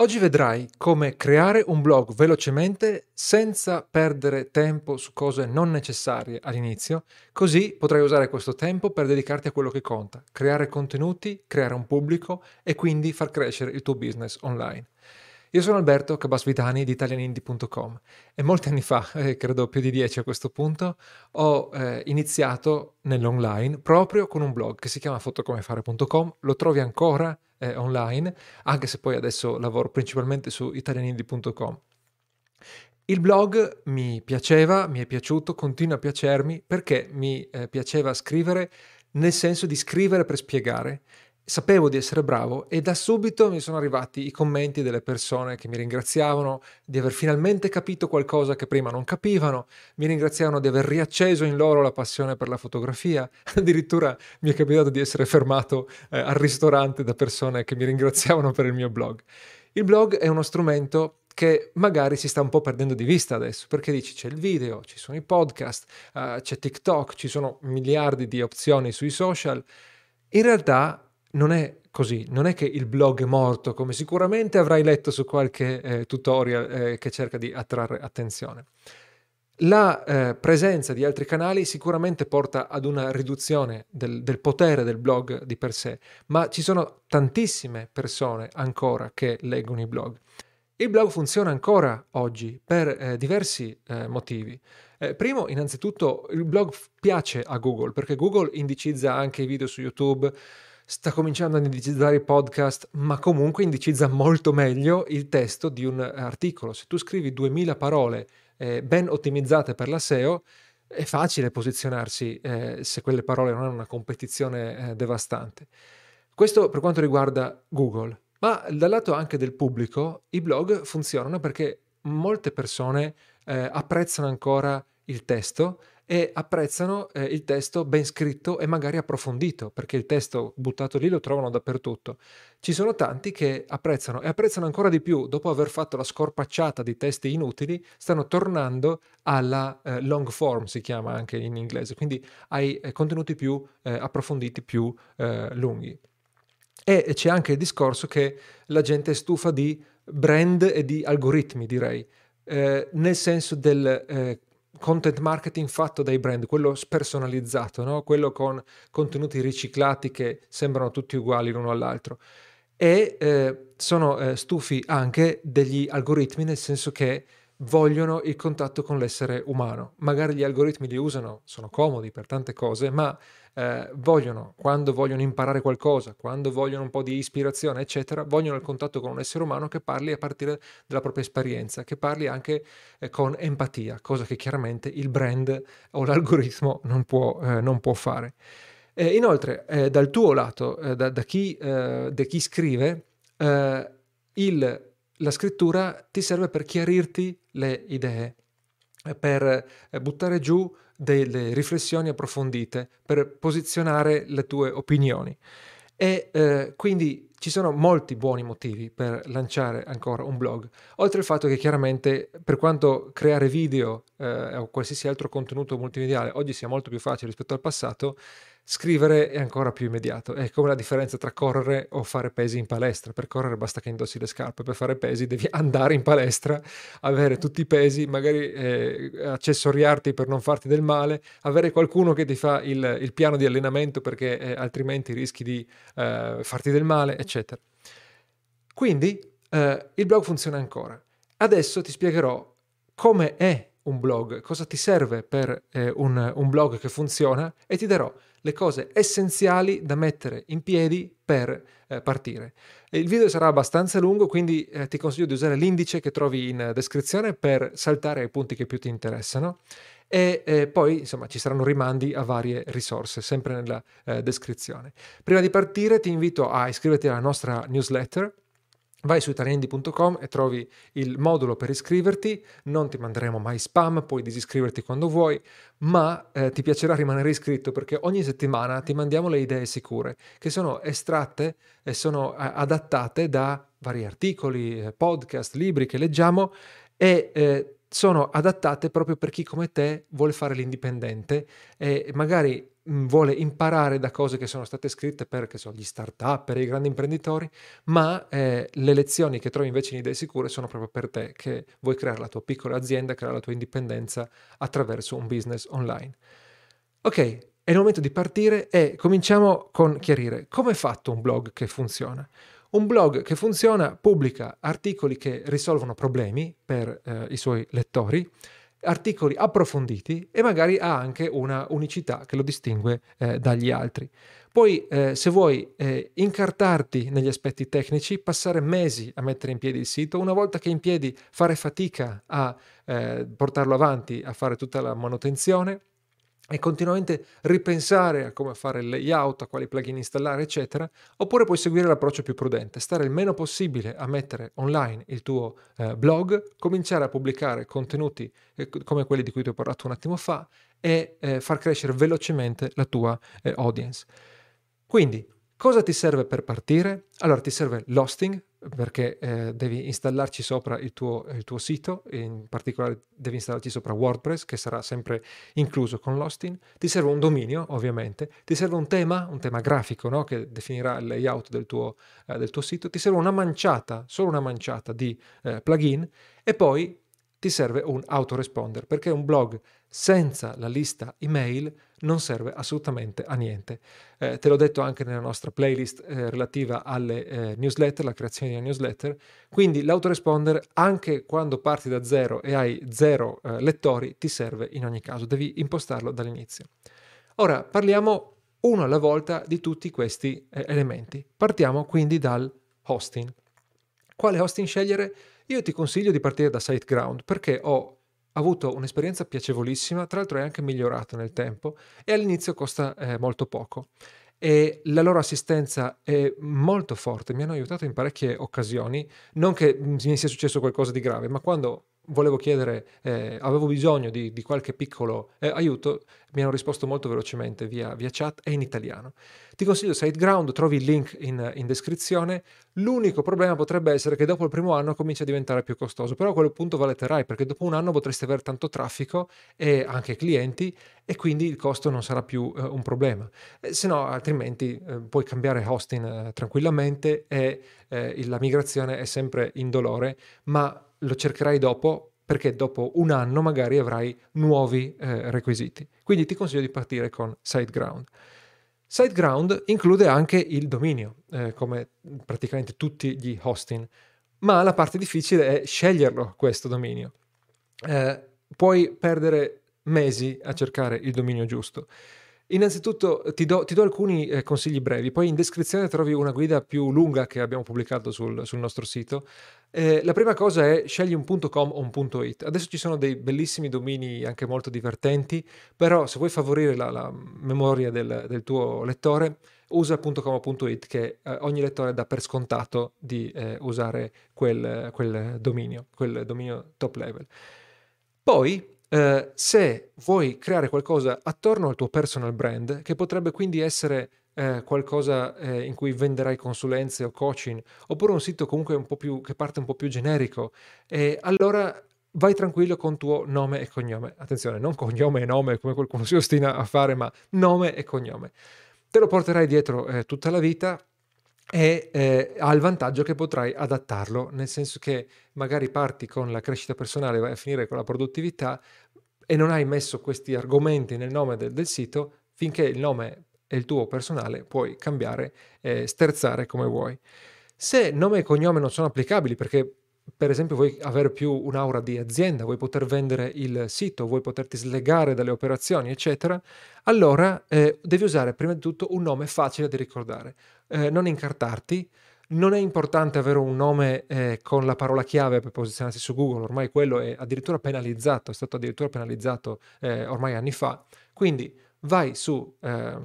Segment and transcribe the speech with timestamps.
[0.00, 7.02] Oggi vedrai come creare un blog velocemente senza perdere tempo su cose non necessarie all'inizio,
[7.32, 11.84] così potrai usare questo tempo per dedicarti a quello che conta, creare contenuti, creare un
[11.86, 14.86] pubblico e quindi far crescere il tuo business online.
[15.52, 18.00] Io sono Alberto Cabasvitani di italianindie.com
[18.34, 20.96] e molti anni fa, eh, credo più di dieci a questo punto,
[21.32, 27.38] ho eh, iniziato nell'online proprio con un blog che si chiama fotocomefare.com, lo trovi ancora
[27.56, 28.34] eh, online,
[28.64, 31.80] anche se poi adesso lavoro principalmente su italianindie.com.
[33.06, 38.70] Il blog mi piaceva, mi è piaciuto, continua a piacermi perché mi eh, piaceva scrivere
[39.12, 41.00] nel senso di scrivere per spiegare
[41.48, 45.66] sapevo di essere bravo e da subito mi sono arrivati i commenti delle persone che
[45.66, 50.84] mi ringraziavano di aver finalmente capito qualcosa che prima non capivano, mi ringraziavano di aver
[50.84, 55.88] riacceso in loro la passione per la fotografia, addirittura mi è capitato di essere fermato
[56.10, 59.22] eh, al ristorante da persone che mi ringraziavano per il mio blog.
[59.72, 63.64] Il blog è uno strumento che magari si sta un po' perdendo di vista adesso,
[63.70, 68.28] perché dici c'è il video, ci sono i podcast, uh, c'è TikTok, ci sono miliardi
[68.28, 69.64] di opzioni sui social.
[70.30, 74.82] In realtà non è così, non è che il blog è morto, come sicuramente avrai
[74.82, 78.64] letto su qualche eh, tutorial eh, che cerca di attrarre attenzione.
[79.62, 84.98] La eh, presenza di altri canali sicuramente porta ad una riduzione del, del, potere del
[84.98, 90.16] blog di per sé, ma ci sono tantissime persone ancora che leggono i blog.
[90.76, 94.56] Il blog funziona ancora oggi per eh, diversi eh, motivi.
[94.96, 99.80] Eh, primo, innanzitutto, il blog piace a Google perché Google indicizza anche i video su
[99.80, 100.32] YouTube,
[100.90, 106.00] sta cominciando a indicizzare i podcast, ma comunque indicizza molto meglio il testo di un
[106.00, 106.72] articolo.
[106.72, 110.44] Se tu scrivi 2000 parole eh, ben ottimizzate per la SEO,
[110.86, 115.66] è facile posizionarsi eh, se quelle parole non hanno una competizione eh, devastante.
[116.34, 121.82] Questo per quanto riguarda Google, ma dal lato anche del pubblico, i blog funzionano perché
[122.02, 128.66] molte persone eh, apprezzano ancora il testo e apprezzano eh, il testo ben scritto e
[128.66, 132.16] magari approfondito, perché il testo buttato lì lo trovano dappertutto.
[132.60, 136.82] Ci sono tanti che apprezzano e apprezzano ancora di più, dopo aver fatto la scorpacciata
[136.82, 142.24] di testi inutili, stanno tornando alla eh, long form, si chiama anche in inglese, quindi
[142.48, 145.94] ai eh, contenuti più eh, approfonditi, più eh, lunghi.
[146.84, 148.38] E c'è anche il discorso che
[148.68, 152.06] la gente è stufa di brand e di algoritmi, direi,
[152.44, 154.40] eh, nel senso del eh,
[154.78, 158.02] content marketing fatto dai brand, quello spersonalizzato, no?
[158.02, 162.18] quello con contenuti riciclati che sembrano tutti uguali l'uno all'altro.
[162.76, 167.24] E eh, sono eh, stufi anche degli algoritmi, nel senso che
[167.58, 169.94] vogliono il contatto con l'essere umano.
[169.96, 173.16] Magari gli algoritmi li usano, sono comodi per tante cose, ma
[173.54, 178.62] eh, vogliono, quando vogliono imparare qualcosa, quando vogliono un po' di ispirazione, eccetera, vogliono il
[178.62, 182.64] contatto con un essere umano che parli a partire dalla propria esperienza, che parli anche
[182.98, 185.60] eh, con empatia, cosa che chiaramente il brand
[185.92, 188.34] o l'algoritmo non può, eh, non può fare.
[188.94, 193.04] inoltre, eh, dal tuo lato, eh, da, da, chi, eh, da, chi, scrive,
[194.34, 194.87] il
[195.18, 198.34] la scrittura ti serve per chiarirti le idee,
[199.18, 205.36] per eh, buttare giù delle riflessioni approfondite, per posizionare le tue opinioni.
[205.96, 211.24] E eh, quindi ci sono molti buoni motivi per lanciare ancora un blog, oltre al
[211.24, 216.68] fatto che chiaramente per quanto creare video eh, o qualsiasi altro contenuto multimediale oggi sia
[216.68, 218.16] molto più facile rispetto al passato,
[218.70, 222.66] Scrivere è ancora più immediato, è come la differenza tra correre o fare pesi in
[222.66, 223.14] palestra.
[223.14, 226.60] Per correre basta che indossi le scarpe, per fare pesi devi andare in palestra,
[227.00, 232.26] avere tutti i pesi, magari eh, accessoriarti per non farti del male, avere qualcuno che
[232.26, 236.84] ti fa il, il piano di allenamento perché eh, altrimenti rischi di eh, farti del
[236.84, 237.58] male, eccetera.
[238.74, 239.18] Quindi
[239.48, 241.02] eh, il blog funziona ancora.
[241.38, 242.54] Adesso ti spiegherò
[242.94, 247.76] come è un blog, cosa ti serve per eh, un, un blog che funziona e
[247.76, 252.54] ti darò le cose essenziali da mettere in piedi per eh, partire.
[252.90, 256.72] Il video sarà abbastanza lungo, quindi eh, ti consiglio di usare l'indice che trovi in
[256.74, 259.60] descrizione per saltare ai punti che più ti interessano
[260.06, 264.92] e eh, poi insomma ci saranno rimandi a varie risorse sempre nella eh, descrizione.
[265.22, 268.34] Prima di partire ti invito a iscriverti alla nostra newsletter
[269.02, 274.22] Vai su italiandi.com e trovi il modulo per iscriverti, non ti manderemo mai spam, puoi
[274.22, 275.40] disiscriverti quando vuoi,
[275.78, 280.50] ma eh, ti piacerà rimanere iscritto perché ogni settimana ti mandiamo le idee sicure, che
[280.50, 281.54] sono estratte
[281.84, 286.52] e sono eh, adattate da vari articoli, eh, podcast, libri che leggiamo
[286.96, 291.46] e eh, sono adattate proprio per chi come te vuole fare l'indipendente
[291.76, 296.56] e magari vuole imparare da cose che sono state scritte per so, gli start-up, per
[296.56, 297.48] i grandi imprenditori,
[297.84, 301.66] ma eh, le lezioni che trovi invece in idee sicure sono proprio per te che
[301.80, 306.16] vuoi creare la tua piccola azienda, creare la tua indipendenza attraverso un business online.
[307.02, 307.18] Ok,
[307.62, 311.66] è il momento di partire e cominciamo con chiarire come è fatto un blog che
[311.66, 312.26] funziona.
[312.70, 318.30] Un blog che funziona pubblica articoli che risolvono problemi per eh, i suoi lettori,
[318.82, 324.08] articoli approfonditi e magari ha anche una unicità che lo distingue eh, dagli altri.
[324.50, 329.78] Poi, eh, se vuoi eh, incartarti negli aspetti tecnici, passare mesi a mettere in piedi
[329.78, 334.32] il sito, una volta che è in piedi fare fatica a eh, portarlo avanti, a
[334.32, 335.80] fare tutta la manutenzione,
[336.50, 341.58] e continuamente ripensare a come fare il layout, a quali plugin installare, eccetera, oppure puoi
[341.58, 346.54] seguire l'approccio più prudente, stare il meno possibile a mettere online il tuo eh, blog,
[346.58, 350.48] cominciare a pubblicare contenuti eh, come quelli di cui ti ho parlato un attimo fa
[350.80, 354.06] e eh, far crescere velocemente la tua eh, audience.
[354.86, 357.08] Quindi, cosa ti serve per partire?
[357.18, 358.42] Allora, ti serve l'hosting,
[358.74, 363.92] perché eh, devi installarci sopra il tuo, il tuo, sito, in particolare devi installarci sopra
[363.92, 365.22] WordPress che sarà sempre
[365.54, 370.08] incluso con l'hosting, ti serve un dominio ovviamente, ti serve un tema, un tema grafico
[370.08, 370.24] no?
[370.24, 371.96] che definirà il layout del tuo,
[372.26, 376.08] eh, del tuo, sito, ti serve una manciata, solo una manciata di eh, plugin.
[376.42, 376.98] E poi
[377.38, 383.34] ti serve un autoresponder perché un blog senza la lista email non serve assolutamente a
[383.34, 383.80] niente.
[384.18, 388.52] Eh, te l'ho detto anche nella nostra playlist eh, relativa alle eh, newsletter, la creazione
[388.52, 389.16] di una newsletter,
[389.48, 394.84] quindi l'autoresponder anche quando parti da zero e hai zero eh, lettori ti serve in
[394.84, 396.66] ogni caso, devi impostarlo dall'inizio.
[397.36, 401.24] Ora parliamo uno alla volta di tutti questi eh, elementi.
[401.36, 402.52] Partiamo quindi dal
[402.82, 403.32] hosting.
[404.16, 405.14] Quale hosting scegliere?
[405.50, 408.00] Io ti consiglio di partire da SiteGround perché ho
[408.32, 413.46] avuto un'esperienza piacevolissima, tra l'altro è anche migliorato nel tempo e all'inizio costa eh, molto
[413.46, 413.88] poco.
[414.36, 419.74] E la loro assistenza è molto forte, mi hanno aiutato in parecchie occasioni, non che
[419.80, 424.42] mi sia successo qualcosa di grave, ma quando volevo chiedere, eh, avevo bisogno di, di
[424.42, 426.02] qualche piccolo eh, aiuto,
[426.32, 429.12] mi hanno risposto molto velocemente via, via, chat e in italiano.
[429.56, 432.42] Ti consiglio SiteGround, trovi il link in, in, descrizione.
[432.74, 436.30] L'unico problema potrebbe essere che dopo il primo anno comincia a diventare più costoso, però
[436.30, 440.74] a quel punto valetterai perché dopo un anno potresti avere tanto traffico e anche clienti
[441.04, 443.28] e quindi il costo non sarà più eh, un problema.
[443.60, 449.50] Eh, se no, altrimenti eh, puoi cambiare hosting eh, tranquillamente e la migrazione è sempre
[449.54, 455.88] indolore, ma lo cercherai dopo perché dopo un anno magari avrai nuovi eh, requisiti.
[456.02, 458.04] Quindi ti consiglio di partire con SiteGround.
[458.86, 461.88] SiteGround include anche il dominio, eh, come
[462.24, 463.88] praticamente tutti gli hosting,
[464.40, 467.12] ma la parte difficile è sceglierlo questo dominio.
[467.86, 468.22] Eh,
[468.56, 471.86] puoi perdere mesi a cercare il dominio giusto.
[472.50, 476.62] Innanzitutto ti do, ti do alcuni eh, consigli brevi, poi in descrizione trovi una guida
[476.62, 479.26] più lunga che abbiamo pubblicato sul, sul nostro sito.
[479.70, 482.44] Eh, la prima cosa è scegli un .com o un .it.
[482.44, 485.46] Adesso ci sono dei bellissimi domini anche molto divertenti,
[485.76, 490.86] però se vuoi favorire la, la memoria del, del, tuo lettore, usa .com o .it
[490.86, 496.72] che eh, ogni lettore dà per scontato di eh, usare quel, quel dominio, quel dominio
[496.78, 497.26] top level.
[498.22, 504.10] Poi eh, se vuoi creare qualcosa attorno al tuo personal brand, che potrebbe quindi essere
[504.34, 508.96] eh, qualcosa eh, in cui venderai consulenze o coaching, oppure un sito comunque un po'
[508.96, 510.52] più, che parte un po' più generico,
[511.20, 514.14] allora vai tranquillo con tuo nome e cognome.
[514.16, 518.32] Attenzione, non cognome e nome come qualcuno si ostina a fare, ma nome e cognome.
[518.90, 520.80] Te lo porterai dietro eh, tutta la vita
[521.50, 526.40] e eh, ha il vantaggio che potrai adattarlo, nel senso che magari parti con la
[526.40, 528.60] crescita personale, vai a finire con la produttività
[529.26, 533.56] e non hai messo questi argomenti nel nome del, del sito, finché il nome è
[533.56, 536.98] il tuo personale puoi cambiare e sterzare come vuoi.
[537.56, 539.77] Se nome e cognome non sono applicabili perché
[540.16, 544.56] per esempio vuoi avere più un'aura di azienda, vuoi poter vendere il sito, vuoi poterti
[544.56, 546.40] slegare dalle operazioni, eccetera,
[546.84, 550.34] allora eh, devi usare prima di tutto un nome facile da ricordare.
[550.68, 551.88] Eh, non incartarti,
[552.28, 556.42] non è importante avere un nome eh, con la parola chiave per posizionarsi su Google,
[556.42, 560.84] ormai quello è addirittura penalizzato, è stato addirittura penalizzato eh, ormai anni fa.
[561.12, 562.96] Quindi vai su eh,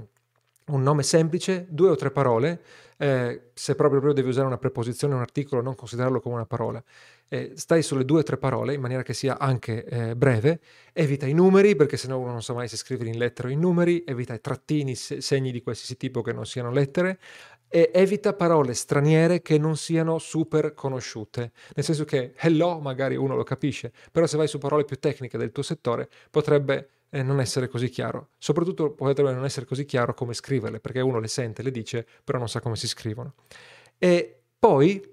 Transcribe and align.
un 0.65 0.81
nome 0.81 1.03
semplice, 1.03 1.65
due 1.69 1.89
o 1.89 1.95
tre 1.95 2.11
parole, 2.11 2.61
eh, 3.03 3.49
se 3.53 3.75
proprio, 3.75 3.99
proprio 3.99 4.13
devi 4.13 4.29
usare 4.29 4.47
una 4.47 4.57
preposizione 4.57 5.13
un 5.13 5.19
articolo, 5.19 5.61
non 5.61 5.75
considerarlo 5.75 6.21
come 6.21 6.35
una 6.35 6.45
parola. 6.45 6.81
Eh, 7.27 7.51
stai 7.55 7.83
sulle 7.83 8.05
due 8.05 8.19
o 8.19 8.23
tre 8.23 8.37
parole 8.37 8.75
in 8.75 8.79
maniera 8.79 9.03
che 9.03 9.13
sia 9.13 9.37
anche 9.37 9.83
eh, 9.83 10.15
breve, 10.15 10.61
evita 10.93 11.25
i 11.25 11.33
numeri 11.33 11.75
perché 11.75 11.97
sennò 11.97 12.17
uno 12.17 12.31
non 12.31 12.41
sa 12.41 12.53
mai 12.53 12.69
se 12.69 12.77
scrivere 12.77 13.09
in 13.09 13.17
lettere 13.17 13.49
o 13.49 13.51
in 13.51 13.59
numeri, 13.59 14.05
evita 14.07 14.33
i 14.33 14.39
trattini, 14.39 14.95
se, 14.95 15.19
segni 15.19 15.51
di 15.51 15.61
qualsiasi 15.61 15.97
tipo 15.97 16.21
che 16.21 16.31
non 16.31 16.45
siano 16.45 16.71
lettere 16.71 17.19
e 17.73 17.89
evita 17.91 18.33
parole 18.33 18.75
straniere 18.75 19.41
che 19.41 19.57
non 19.57 19.77
siano 19.77 20.19
super 20.19 20.75
conosciute. 20.75 21.53
Nel 21.73 21.83
senso 21.83 22.05
che 22.05 22.35
hello 22.37 22.79
magari 22.79 23.15
uno 23.15 23.35
lo 23.35 23.41
capisce, 23.41 23.91
però 24.11 24.27
se 24.27 24.37
vai 24.37 24.47
su 24.47 24.59
parole 24.59 24.85
più 24.85 24.99
tecniche 24.99 25.39
del 25.39 25.51
tuo 25.51 25.63
settore 25.63 26.07
potrebbe 26.29 26.89
eh, 27.09 27.23
non 27.23 27.39
essere 27.39 27.67
così 27.67 27.89
chiaro. 27.89 28.29
Soprattutto 28.37 28.91
potrebbe 28.91 29.33
non 29.33 29.43
essere 29.43 29.65
così 29.65 29.85
chiaro 29.85 30.13
come 30.13 30.35
scriverle, 30.35 30.79
perché 30.79 30.99
uno 30.99 31.17
le 31.17 31.27
sente, 31.27 31.63
le 31.63 31.71
dice, 31.71 32.05
però 32.23 32.37
non 32.37 32.47
sa 32.47 32.59
come 32.59 32.75
si 32.75 32.87
scrivono. 32.87 33.33
E 33.97 34.41
poi 34.59 35.11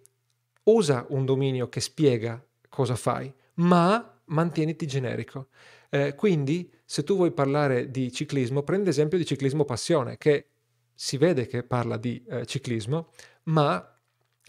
usa 0.64 1.07
un 1.09 1.25
dominio 1.25 1.71
che 1.71 1.81
spiega 1.81 2.45
cosa 2.69 2.95
fai, 2.95 3.33
ma 3.55 4.21
mantieniti 4.26 4.87
generico. 4.87 5.47
Eh, 5.88 6.14
quindi, 6.14 6.71
se 6.85 7.05
tu 7.05 7.17
vuoi 7.17 7.31
parlare 7.31 7.90
di 7.90 8.12
ciclismo, 8.12 8.62
prendi 8.64 8.85
l'esempio 8.85 9.17
di 9.17 9.25
ciclismo 9.25 9.64
passione, 9.64 10.19
che 10.19 10.50
si 11.02 11.16
vede 11.16 11.47
che 11.47 11.62
parla 11.62 11.97
di 11.97 12.23
eh, 12.28 12.45
ciclismo, 12.45 13.09
ma 13.45 13.99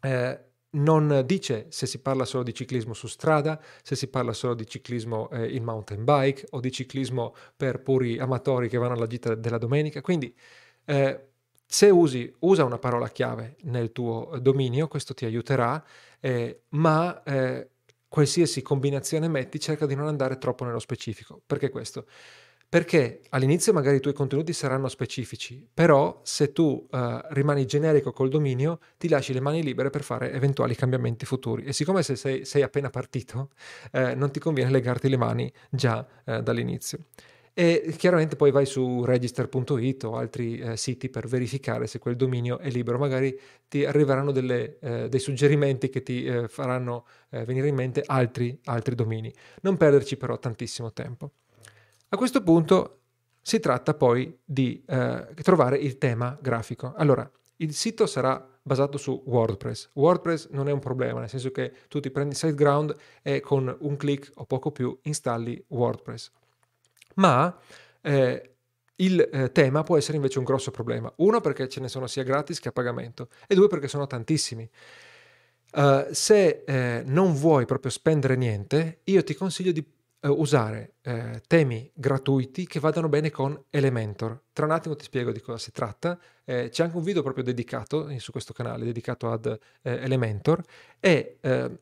eh, 0.02 0.40
non 0.72 1.24
dice 1.26 1.68
se 1.70 1.86
si 1.86 2.02
parla 2.02 2.26
solo 2.26 2.44
di 2.44 2.54
ciclismo 2.54 2.94
su 2.94 3.08
strada, 3.08 3.58
se 3.82 3.96
si 3.96 4.10
parla 4.10 4.34
solo 4.34 4.54
di 4.54 4.68
ciclismo 4.68 5.30
eh, 5.30 5.48
in 5.56 5.64
mountain 5.64 6.04
bike 6.04 6.48
o 6.50 6.60
di 6.60 6.70
ciclismo 6.70 7.34
per 7.56 7.82
puri 7.82 8.20
amatori 8.20 8.68
che 8.68 8.78
vanno 8.78 8.96
alla 8.96 9.08
gita 9.08 9.34
della 9.34 9.58
domenica. 9.58 10.02
Quindi 10.02 10.36
eh, 10.84 11.30
se 11.66 11.90
usi, 11.90 12.30
usa 12.40 12.66
una 12.66 12.80
parola 12.80 13.08
chiave 13.08 13.56
nel 13.62 13.94
tuo 13.94 14.38
dominio, 14.42 14.90
questo 14.90 15.14
ti 15.14 15.24
aiuterà, 15.24 15.82
eh, 16.20 16.64
ma 16.72 17.24
eh, 17.24 17.70
qualsiasi 18.10 18.62
combinazione 18.62 19.30
metti 19.30 19.58
cerca 19.58 19.86
di 19.86 19.96
non 19.96 20.08
andare 20.08 20.38
troppo 20.38 20.66
nello 20.66 20.80
specifico. 20.80 21.42
Perché 21.46 21.70
questo? 21.70 22.08
Perché 22.72 23.20
all'inizio 23.32 23.74
magari 23.74 23.98
i 23.98 24.00
tuoi 24.00 24.14
contenuti 24.14 24.54
saranno 24.54 24.88
specifici, 24.88 25.68
però 25.74 26.22
se 26.24 26.54
tu 26.54 26.88
uh, 26.90 27.20
rimani 27.32 27.66
generico 27.66 28.14
col 28.14 28.30
dominio, 28.30 28.80
ti 28.98 29.10
lasci 29.10 29.34
le 29.34 29.42
mani 29.42 29.62
libere 29.62 29.90
per 29.90 30.04
fare 30.04 30.32
eventuali 30.32 30.74
cambiamenti 30.74 31.26
futuri. 31.26 31.66
E 31.66 31.74
siccome 31.74 32.02
se 32.02 32.16
sei, 32.16 32.46
sei 32.46 32.62
appena 32.62 32.90
partito, 32.90 33.50
eh, 33.92 34.16
non 34.16 34.32
ti 34.32 34.40
conviene 34.40 34.72
legarti 34.72 35.10
le 35.10 35.18
mani 35.18 35.52
già 35.70 36.08
eh, 36.24 36.42
dall'inizio. 36.42 37.00
E 37.54 37.94
chiaramente 37.98 38.38
poi 38.38 38.52
vai 38.52 38.66
su 38.66 39.04
register.it 39.04 40.06
o 40.06 40.16
altri 40.16 40.58
eh, 40.58 40.78
siti 40.78 41.10
per 41.10 41.28
verificare 41.28 41.88
se 41.88 42.00
quel 42.00 42.16
dominio 42.16 42.58
è 42.60 42.70
libero. 42.70 42.98
Magari 42.98 43.38
ti 43.68 43.84
arriveranno 43.84 44.32
delle, 44.32 44.78
eh, 44.80 45.10
dei 45.10 45.20
suggerimenti 45.20 45.90
che 45.90 46.04
ti 46.04 46.24
eh, 46.24 46.48
faranno 46.48 47.06
eh, 47.32 47.44
venire 47.44 47.68
in 47.68 47.76
mente 47.76 48.02
altri, 48.06 48.58
altri 48.64 48.96
domini. 48.96 49.30
Non 49.64 49.76
perderci 49.76 50.16
però 50.16 50.40
tantissimo 50.40 50.94
tempo. 50.94 51.32
A 52.14 52.18
questo 52.18 52.44
punto 52.44 53.00
si 53.42 53.62
tratta 53.62 53.94
poi 53.94 54.38
di 54.44 54.84
eh, 54.86 55.28
trovare 55.42 55.78
il 55.78 55.98
tema 55.98 56.38
grafico. 56.42 56.94
Allora, 56.98 57.30
il 57.58 57.74
sito 57.74 58.06
sarà 58.06 58.46
basato 58.62 58.98
su 58.98 59.24
WordPress. 59.26 59.92
WordPress 59.94 60.50
non 60.50 60.68
è 60.68 60.74
un 60.74 60.80
problema, 60.80 61.22
nel 61.22 61.30
senso 61.30 61.52
che 61.52 61.72
tu 61.88 62.02
ti 62.02 62.12
prendi 62.12 62.36
SiteGround 62.36 62.94
e 63.22 63.40
con 63.40 63.74
un 63.80 63.96
clic 63.96 64.30
o 64.36 64.46
poco 64.46 64.72
più 64.72 65.00
installi 65.04 65.64
WordPress. 65.70 66.32
Ma 67.16 67.58
eh, 68.02 68.56
il 68.96 69.30
eh, 69.32 69.52
tema 69.54 69.84
può 69.84 69.96
essere 69.96 70.18
invece 70.18 70.38
un 70.40 70.44
grosso 70.44 70.70
problema. 70.70 71.12
Uno 71.18 71.40
perché 71.40 71.70
ce 71.70 71.80
ne 71.80 71.88
sono 71.88 72.08
sia 72.08 72.24
gratis 72.24 72.60
che 72.60 72.68
a 72.68 72.74
pagamento 72.74 73.30
e 73.48 73.56
due 73.56 73.70
perché 73.70 73.88
sono 73.88 74.06
tantissimi. 74.06 74.70
Uh, 75.74 76.08
se 76.12 76.66
eh, 76.68 77.04
non 77.06 77.34
vuoi 77.34 77.64
proprio 77.64 77.90
spendere 77.90 78.36
niente, 78.36 79.00
io 79.06 79.24
ti 79.24 79.34
consiglio 79.34 79.72
di 79.72 80.00
eh, 80.24 80.28
usare 80.28 80.94
eh, 81.02 81.42
temi 81.48 81.92
gratuiti 81.96 82.68
che 82.68 82.80
vadano 82.80 83.10
bene 83.10 83.32
con 83.32 83.60
Elementor. 83.72 84.44
Tra 84.54 84.66
un 84.66 84.72
attimo 84.72 84.96
ti 84.96 85.04
spiego 85.04 85.32
di 85.32 85.42
cosa 85.42 85.58
si 85.58 85.72
tratta. 85.72 86.20
Eh, 86.46 86.70
c'è 86.70 86.84
anche 86.84 86.96
un 86.96 87.04
video 87.04 87.24
proprio 87.24 87.44
dedicato 87.44 88.08
eh, 88.08 88.20
su 88.20 88.32
questo 88.32 88.54
canale, 88.54 88.86
dedicato 88.86 89.32
ad 89.32 89.48
eh, 89.48 89.58
Elementor. 89.82 90.62
E 91.00 91.40
eh, 91.42 91.80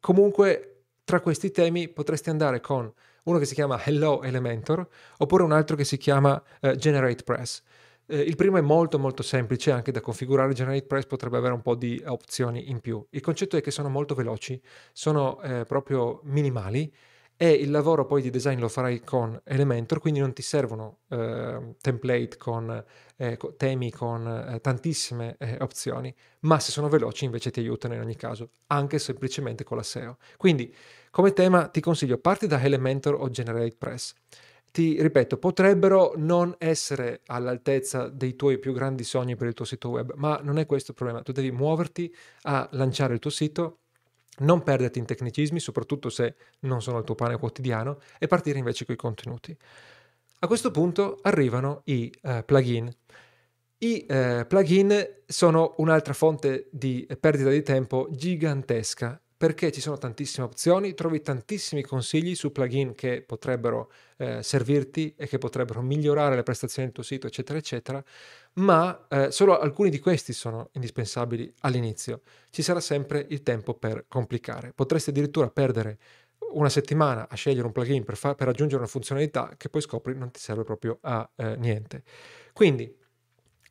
comunque 0.00 0.82
tra 1.04 1.20
questi 1.20 1.50
temi 1.50 1.88
potresti 1.88 2.28
andare 2.28 2.60
con 2.60 2.92
uno 3.22 3.38
che 3.38 3.46
si 3.46 3.54
chiama 3.54 3.82
Hello 3.82 4.22
Elementor 4.22 4.86
oppure 5.18 5.42
un 5.42 5.52
altro 5.52 5.74
che 5.74 5.84
si 5.84 5.96
chiama 5.96 6.42
Generate 6.76 7.22
Press. 7.22 7.62
il 8.06 8.36
primo 8.36 8.58
è 8.58 8.62
molto 8.62 8.98
molto 8.98 9.22
semplice 9.22 9.70
anche 9.70 9.92
da 9.92 10.00
configurare, 10.00 10.52
Generate 10.52 10.86
Press 10.86 11.06
potrebbe 11.06 11.38
avere 11.38 11.54
un 11.54 11.62
po' 11.62 11.74
di 11.74 12.02
opzioni 12.06 12.70
in 12.70 12.80
più. 12.80 13.04
Il 13.10 13.20
concetto 13.20 13.56
è 13.56 13.62
che 13.62 13.70
sono 13.70 13.88
molto 13.88 14.14
veloci, 14.14 14.60
sono 14.92 15.40
proprio 15.66 16.20
minimali 16.24 16.90
e 17.40 17.52
il 17.52 17.70
lavoro 17.70 18.04
poi 18.04 18.20
di 18.20 18.30
design 18.30 18.58
lo 18.58 18.68
farai 18.68 19.04
con 19.04 19.40
Elementor, 19.44 20.00
quindi 20.00 20.18
non 20.18 20.32
ti 20.32 20.42
servono 20.42 20.98
eh, 21.08 21.76
template 21.80 22.36
con 22.36 22.84
eh, 23.16 23.38
temi 23.56 23.92
con 23.92 24.26
eh, 24.26 24.60
tantissime 24.60 25.36
eh, 25.38 25.56
opzioni, 25.60 26.12
ma 26.40 26.58
se 26.58 26.72
sono 26.72 26.88
veloci 26.88 27.26
invece 27.26 27.52
ti 27.52 27.60
aiutano 27.60 27.94
in 27.94 28.00
ogni 28.00 28.16
caso, 28.16 28.50
anche 28.66 28.98
semplicemente 28.98 29.62
con 29.62 29.76
la 29.76 29.84
SEO. 29.84 30.16
Quindi 30.36 30.74
come 31.12 31.32
tema 31.32 31.68
ti 31.68 31.80
consiglio 31.80 32.18
parti 32.18 32.48
da 32.48 32.60
Elementor 32.60 33.14
o 33.14 33.30
Generate 33.30 33.76
Press. 33.78 34.14
Ti 34.72 35.00
ripeto, 35.00 35.38
potrebbero 35.38 36.14
non 36.16 36.54
essere 36.58 37.22
all'altezza 37.26 38.08
dei 38.08 38.34
tuoi 38.34 38.58
più 38.58 38.72
grandi 38.72 39.04
sogni 39.04 39.36
per 39.36 39.46
il 39.46 39.54
tuo 39.54 39.64
sito 39.64 39.90
web, 39.90 40.12
ma 40.16 40.40
non 40.42 40.58
è 40.58 40.66
questo 40.66 40.90
il 40.90 40.96
problema. 40.96 41.22
Tu 41.22 41.30
devi 41.30 41.52
muoverti 41.52 42.12
a 42.42 42.68
lanciare 42.72 43.14
il 43.14 43.20
tuo 43.20 43.30
sito 43.30 43.78
non 44.38 44.62
perderti 44.62 44.98
in 44.98 45.06
tecnicismi, 45.06 45.60
soprattutto 45.60 46.08
se 46.10 46.34
non 46.60 46.82
sono 46.82 46.98
il 46.98 47.04
tuo 47.04 47.14
pane 47.14 47.38
quotidiano, 47.38 48.00
e 48.18 48.26
partire 48.26 48.58
invece 48.58 48.84
con 48.84 48.94
i 48.94 48.98
contenuti. 48.98 49.56
A 50.40 50.46
questo 50.46 50.70
punto 50.70 51.18
arrivano 51.22 51.82
i 51.84 52.12
uh, 52.22 52.44
plugin. 52.44 52.90
I 53.78 54.06
uh, 54.08 54.46
plugin 54.46 55.22
sono 55.26 55.74
un'altra 55.78 56.12
fonte 56.12 56.68
di 56.70 57.06
perdita 57.18 57.50
di 57.50 57.62
tempo 57.62 58.08
gigantesca 58.10 59.20
perché 59.38 59.70
ci 59.70 59.80
sono 59.80 59.96
tantissime 59.96 60.46
opzioni, 60.46 60.94
trovi 60.94 61.22
tantissimi 61.22 61.82
consigli 61.82 62.34
su 62.34 62.50
plugin 62.50 62.96
che 62.96 63.22
potrebbero 63.22 63.92
eh, 64.16 64.42
servirti 64.42 65.14
e 65.16 65.28
che 65.28 65.38
potrebbero 65.38 65.80
migliorare 65.80 66.34
le 66.34 66.42
prestazioni 66.42 66.86
del 66.86 66.94
tuo 66.96 67.04
sito, 67.04 67.28
eccetera, 67.28 67.56
eccetera, 67.56 68.04
ma 68.54 69.06
eh, 69.08 69.30
solo 69.30 69.56
alcuni 69.56 69.90
di 69.90 70.00
questi 70.00 70.32
sono 70.32 70.70
indispensabili 70.72 71.54
all'inizio. 71.60 72.22
Ci 72.50 72.62
sarà 72.62 72.80
sempre 72.80 73.24
il 73.28 73.44
tempo 73.44 73.74
per 73.74 74.06
complicare. 74.08 74.72
Potresti 74.74 75.10
addirittura 75.10 75.48
perdere 75.48 75.98
una 76.54 76.68
settimana 76.68 77.28
a 77.28 77.36
scegliere 77.36 77.66
un 77.66 77.72
plugin 77.72 78.02
per, 78.02 78.16
fa- 78.16 78.34
per 78.34 78.48
aggiungere 78.48 78.80
una 78.80 78.90
funzionalità 78.90 79.54
che 79.56 79.68
poi 79.68 79.82
scopri 79.82 80.16
non 80.16 80.32
ti 80.32 80.40
serve 80.40 80.64
proprio 80.64 80.98
a 81.02 81.30
eh, 81.36 81.54
niente. 81.58 82.02
Quindi 82.52 82.92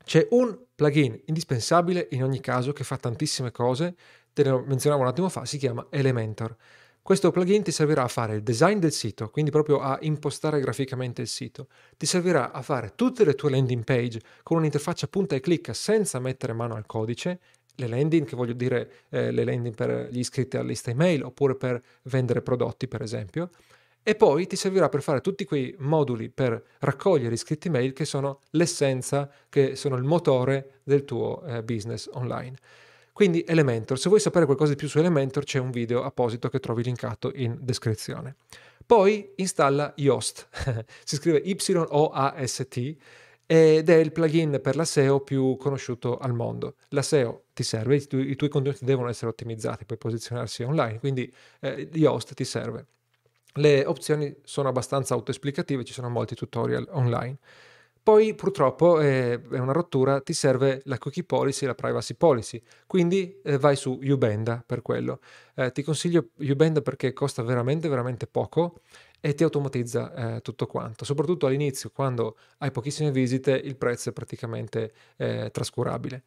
c'è 0.05 0.25
un 0.29 0.57
plugin 0.73 1.23
indispensabile 1.25 2.07
in 2.11 2.23
ogni 2.23 2.39
caso 2.39 2.71
che 2.71 2.85
fa 2.85 2.95
tantissime 2.95 3.51
cose 3.51 3.95
te 4.37 4.43
ne 4.43 4.63
menzionavo 4.67 5.01
un 5.01 5.07
attimo 5.07 5.29
fa, 5.29 5.45
si 5.45 5.57
chiama 5.57 5.87
Elementor. 5.89 6.55
Questo 7.01 7.31
plugin 7.31 7.63
ti 7.63 7.71
servirà 7.71 8.03
a 8.03 8.07
fare 8.07 8.35
il 8.35 8.43
design 8.43 8.77
del 8.77 8.91
sito, 8.91 9.31
quindi 9.31 9.49
proprio 9.49 9.79
a 9.79 9.97
impostare 10.01 10.59
graficamente 10.59 11.21
il 11.21 11.27
sito. 11.27 11.69
Ti 11.97 12.05
servirà 12.05 12.51
a 12.51 12.61
fare 12.61 12.91
tutte 12.95 13.25
le 13.25 13.33
tue 13.33 13.49
landing 13.49 13.83
page 13.83 14.21
con 14.43 14.57
un'interfaccia 14.57 15.07
punta 15.07 15.33
e 15.35 15.39
clicca 15.39 15.73
senza 15.73 16.19
mettere 16.19 16.53
mano 16.53 16.75
al 16.75 16.85
codice. 16.85 17.39
Le 17.75 17.87
landing, 17.87 18.27
che 18.27 18.35
voglio 18.35 18.53
dire 18.53 19.05
eh, 19.09 19.31
le 19.31 19.43
landing 19.43 19.73
per 19.73 20.09
gli 20.11 20.19
iscritti 20.19 20.55
alla 20.57 20.67
lista 20.67 20.91
email 20.91 21.23
oppure 21.23 21.55
per 21.55 21.81
vendere 22.03 22.43
prodotti, 22.43 22.87
per 22.87 23.01
esempio. 23.01 23.49
E 24.03 24.13
poi 24.13 24.45
ti 24.45 24.55
servirà 24.55 24.87
per 24.87 25.01
fare 25.01 25.21
tutti 25.21 25.45
quei 25.45 25.73
moduli 25.79 26.29
per 26.29 26.63
raccogliere 26.79 27.33
iscritti 27.33 27.69
mail 27.69 27.93
che 27.93 28.05
sono 28.05 28.41
l'essenza, 28.51 29.31
che 29.49 29.75
sono 29.75 29.95
il 29.95 30.03
motore 30.03 30.81
del 30.83 31.05
tuo 31.05 31.41
eh, 31.43 31.63
business 31.63 32.07
online. 32.13 32.55
Quindi 33.17 33.43
Elementor, 33.47 33.97
se 33.97 34.09
vuoi 34.09 34.21
sapere 34.21 34.45
qualcosa 34.45 34.73
di 34.73 34.77
più 34.77 34.87
su 34.87 34.99
Elementor 34.99 35.43
c'è 35.43 35.57
un 35.57 35.71
video 35.71 36.03
apposito 36.03 36.49
che 36.49 36.59
trovi 36.59 36.83
linkato 36.83 37.31
in 37.33 37.57
descrizione. 37.61 38.35
Poi 38.85 39.31
installa 39.37 39.91
Yoast, 39.95 40.47
si 41.03 41.15
scrive 41.15 41.39
Y-O-A-S-T 41.39 42.95
ed 43.47 43.89
è 43.89 43.95
il 43.95 44.11
plugin 44.11 44.59
per 44.61 44.75
la 44.75 44.85
SEO 44.85 45.21
più 45.21 45.57
conosciuto 45.57 46.19
al 46.19 46.35
mondo. 46.35 46.75
La 46.89 47.01
SEO 47.01 47.45
ti 47.53 47.63
serve, 47.63 47.95
i, 47.95 48.05
tu- 48.05 48.17
i 48.17 48.35
tuoi 48.35 48.51
contenuti 48.51 48.85
devono 48.85 49.09
essere 49.09 49.31
ottimizzati 49.31 49.85
per 49.85 49.97
posizionarsi 49.97 50.61
online, 50.61 50.99
quindi 50.99 51.33
eh, 51.61 51.89
Yoast 51.93 52.35
ti 52.35 52.43
serve. 52.43 52.85
Le 53.53 53.83
opzioni 53.83 54.31
sono 54.43 54.69
abbastanza 54.69 55.15
autoesplicative, 55.15 55.83
ci 55.83 55.93
sono 55.93 56.09
molti 56.09 56.35
tutorial 56.35 56.87
online. 56.91 57.39
Poi 58.07 58.35
purtroppo 58.35 59.01
eh, 59.01 59.33
è 59.33 59.59
una 59.59 59.73
rottura, 59.73 60.21
ti 60.21 60.31
serve 60.31 60.81
la 60.85 60.97
cookie 60.97 61.25
policy 61.25 61.65
e 61.65 61.67
la 61.67 61.75
privacy 61.75 62.13
policy, 62.13 62.61
quindi 62.85 63.41
eh, 63.43 63.57
vai 63.57 63.75
su 63.75 63.99
Ubenda 64.01 64.63
per 64.65 64.81
quello. 64.81 65.19
Eh, 65.55 65.73
ti 65.73 65.83
consiglio 65.83 66.29
Ubenda 66.37 66.79
perché 66.79 67.11
costa 67.11 67.43
veramente 67.43 67.89
veramente 67.89 68.25
poco 68.25 68.79
e 69.19 69.33
ti 69.33 69.43
automatizza 69.43 70.35
eh, 70.35 70.39
tutto 70.39 70.67
quanto. 70.67 71.03
Soprattutto 71.03 71.47
all'inizio, 71.47 71.91
quando 71.93 72.37
hai 72.59 72.71
pochissime 72.71 73.11
visite, 73.11 73.51
il 73.51 73.75
prezzo 73.75 74.07
è 74.07 74.13
praticamente 74.13 74.93
eh, 75.17 75.49
trascurabile. 75.51 76.23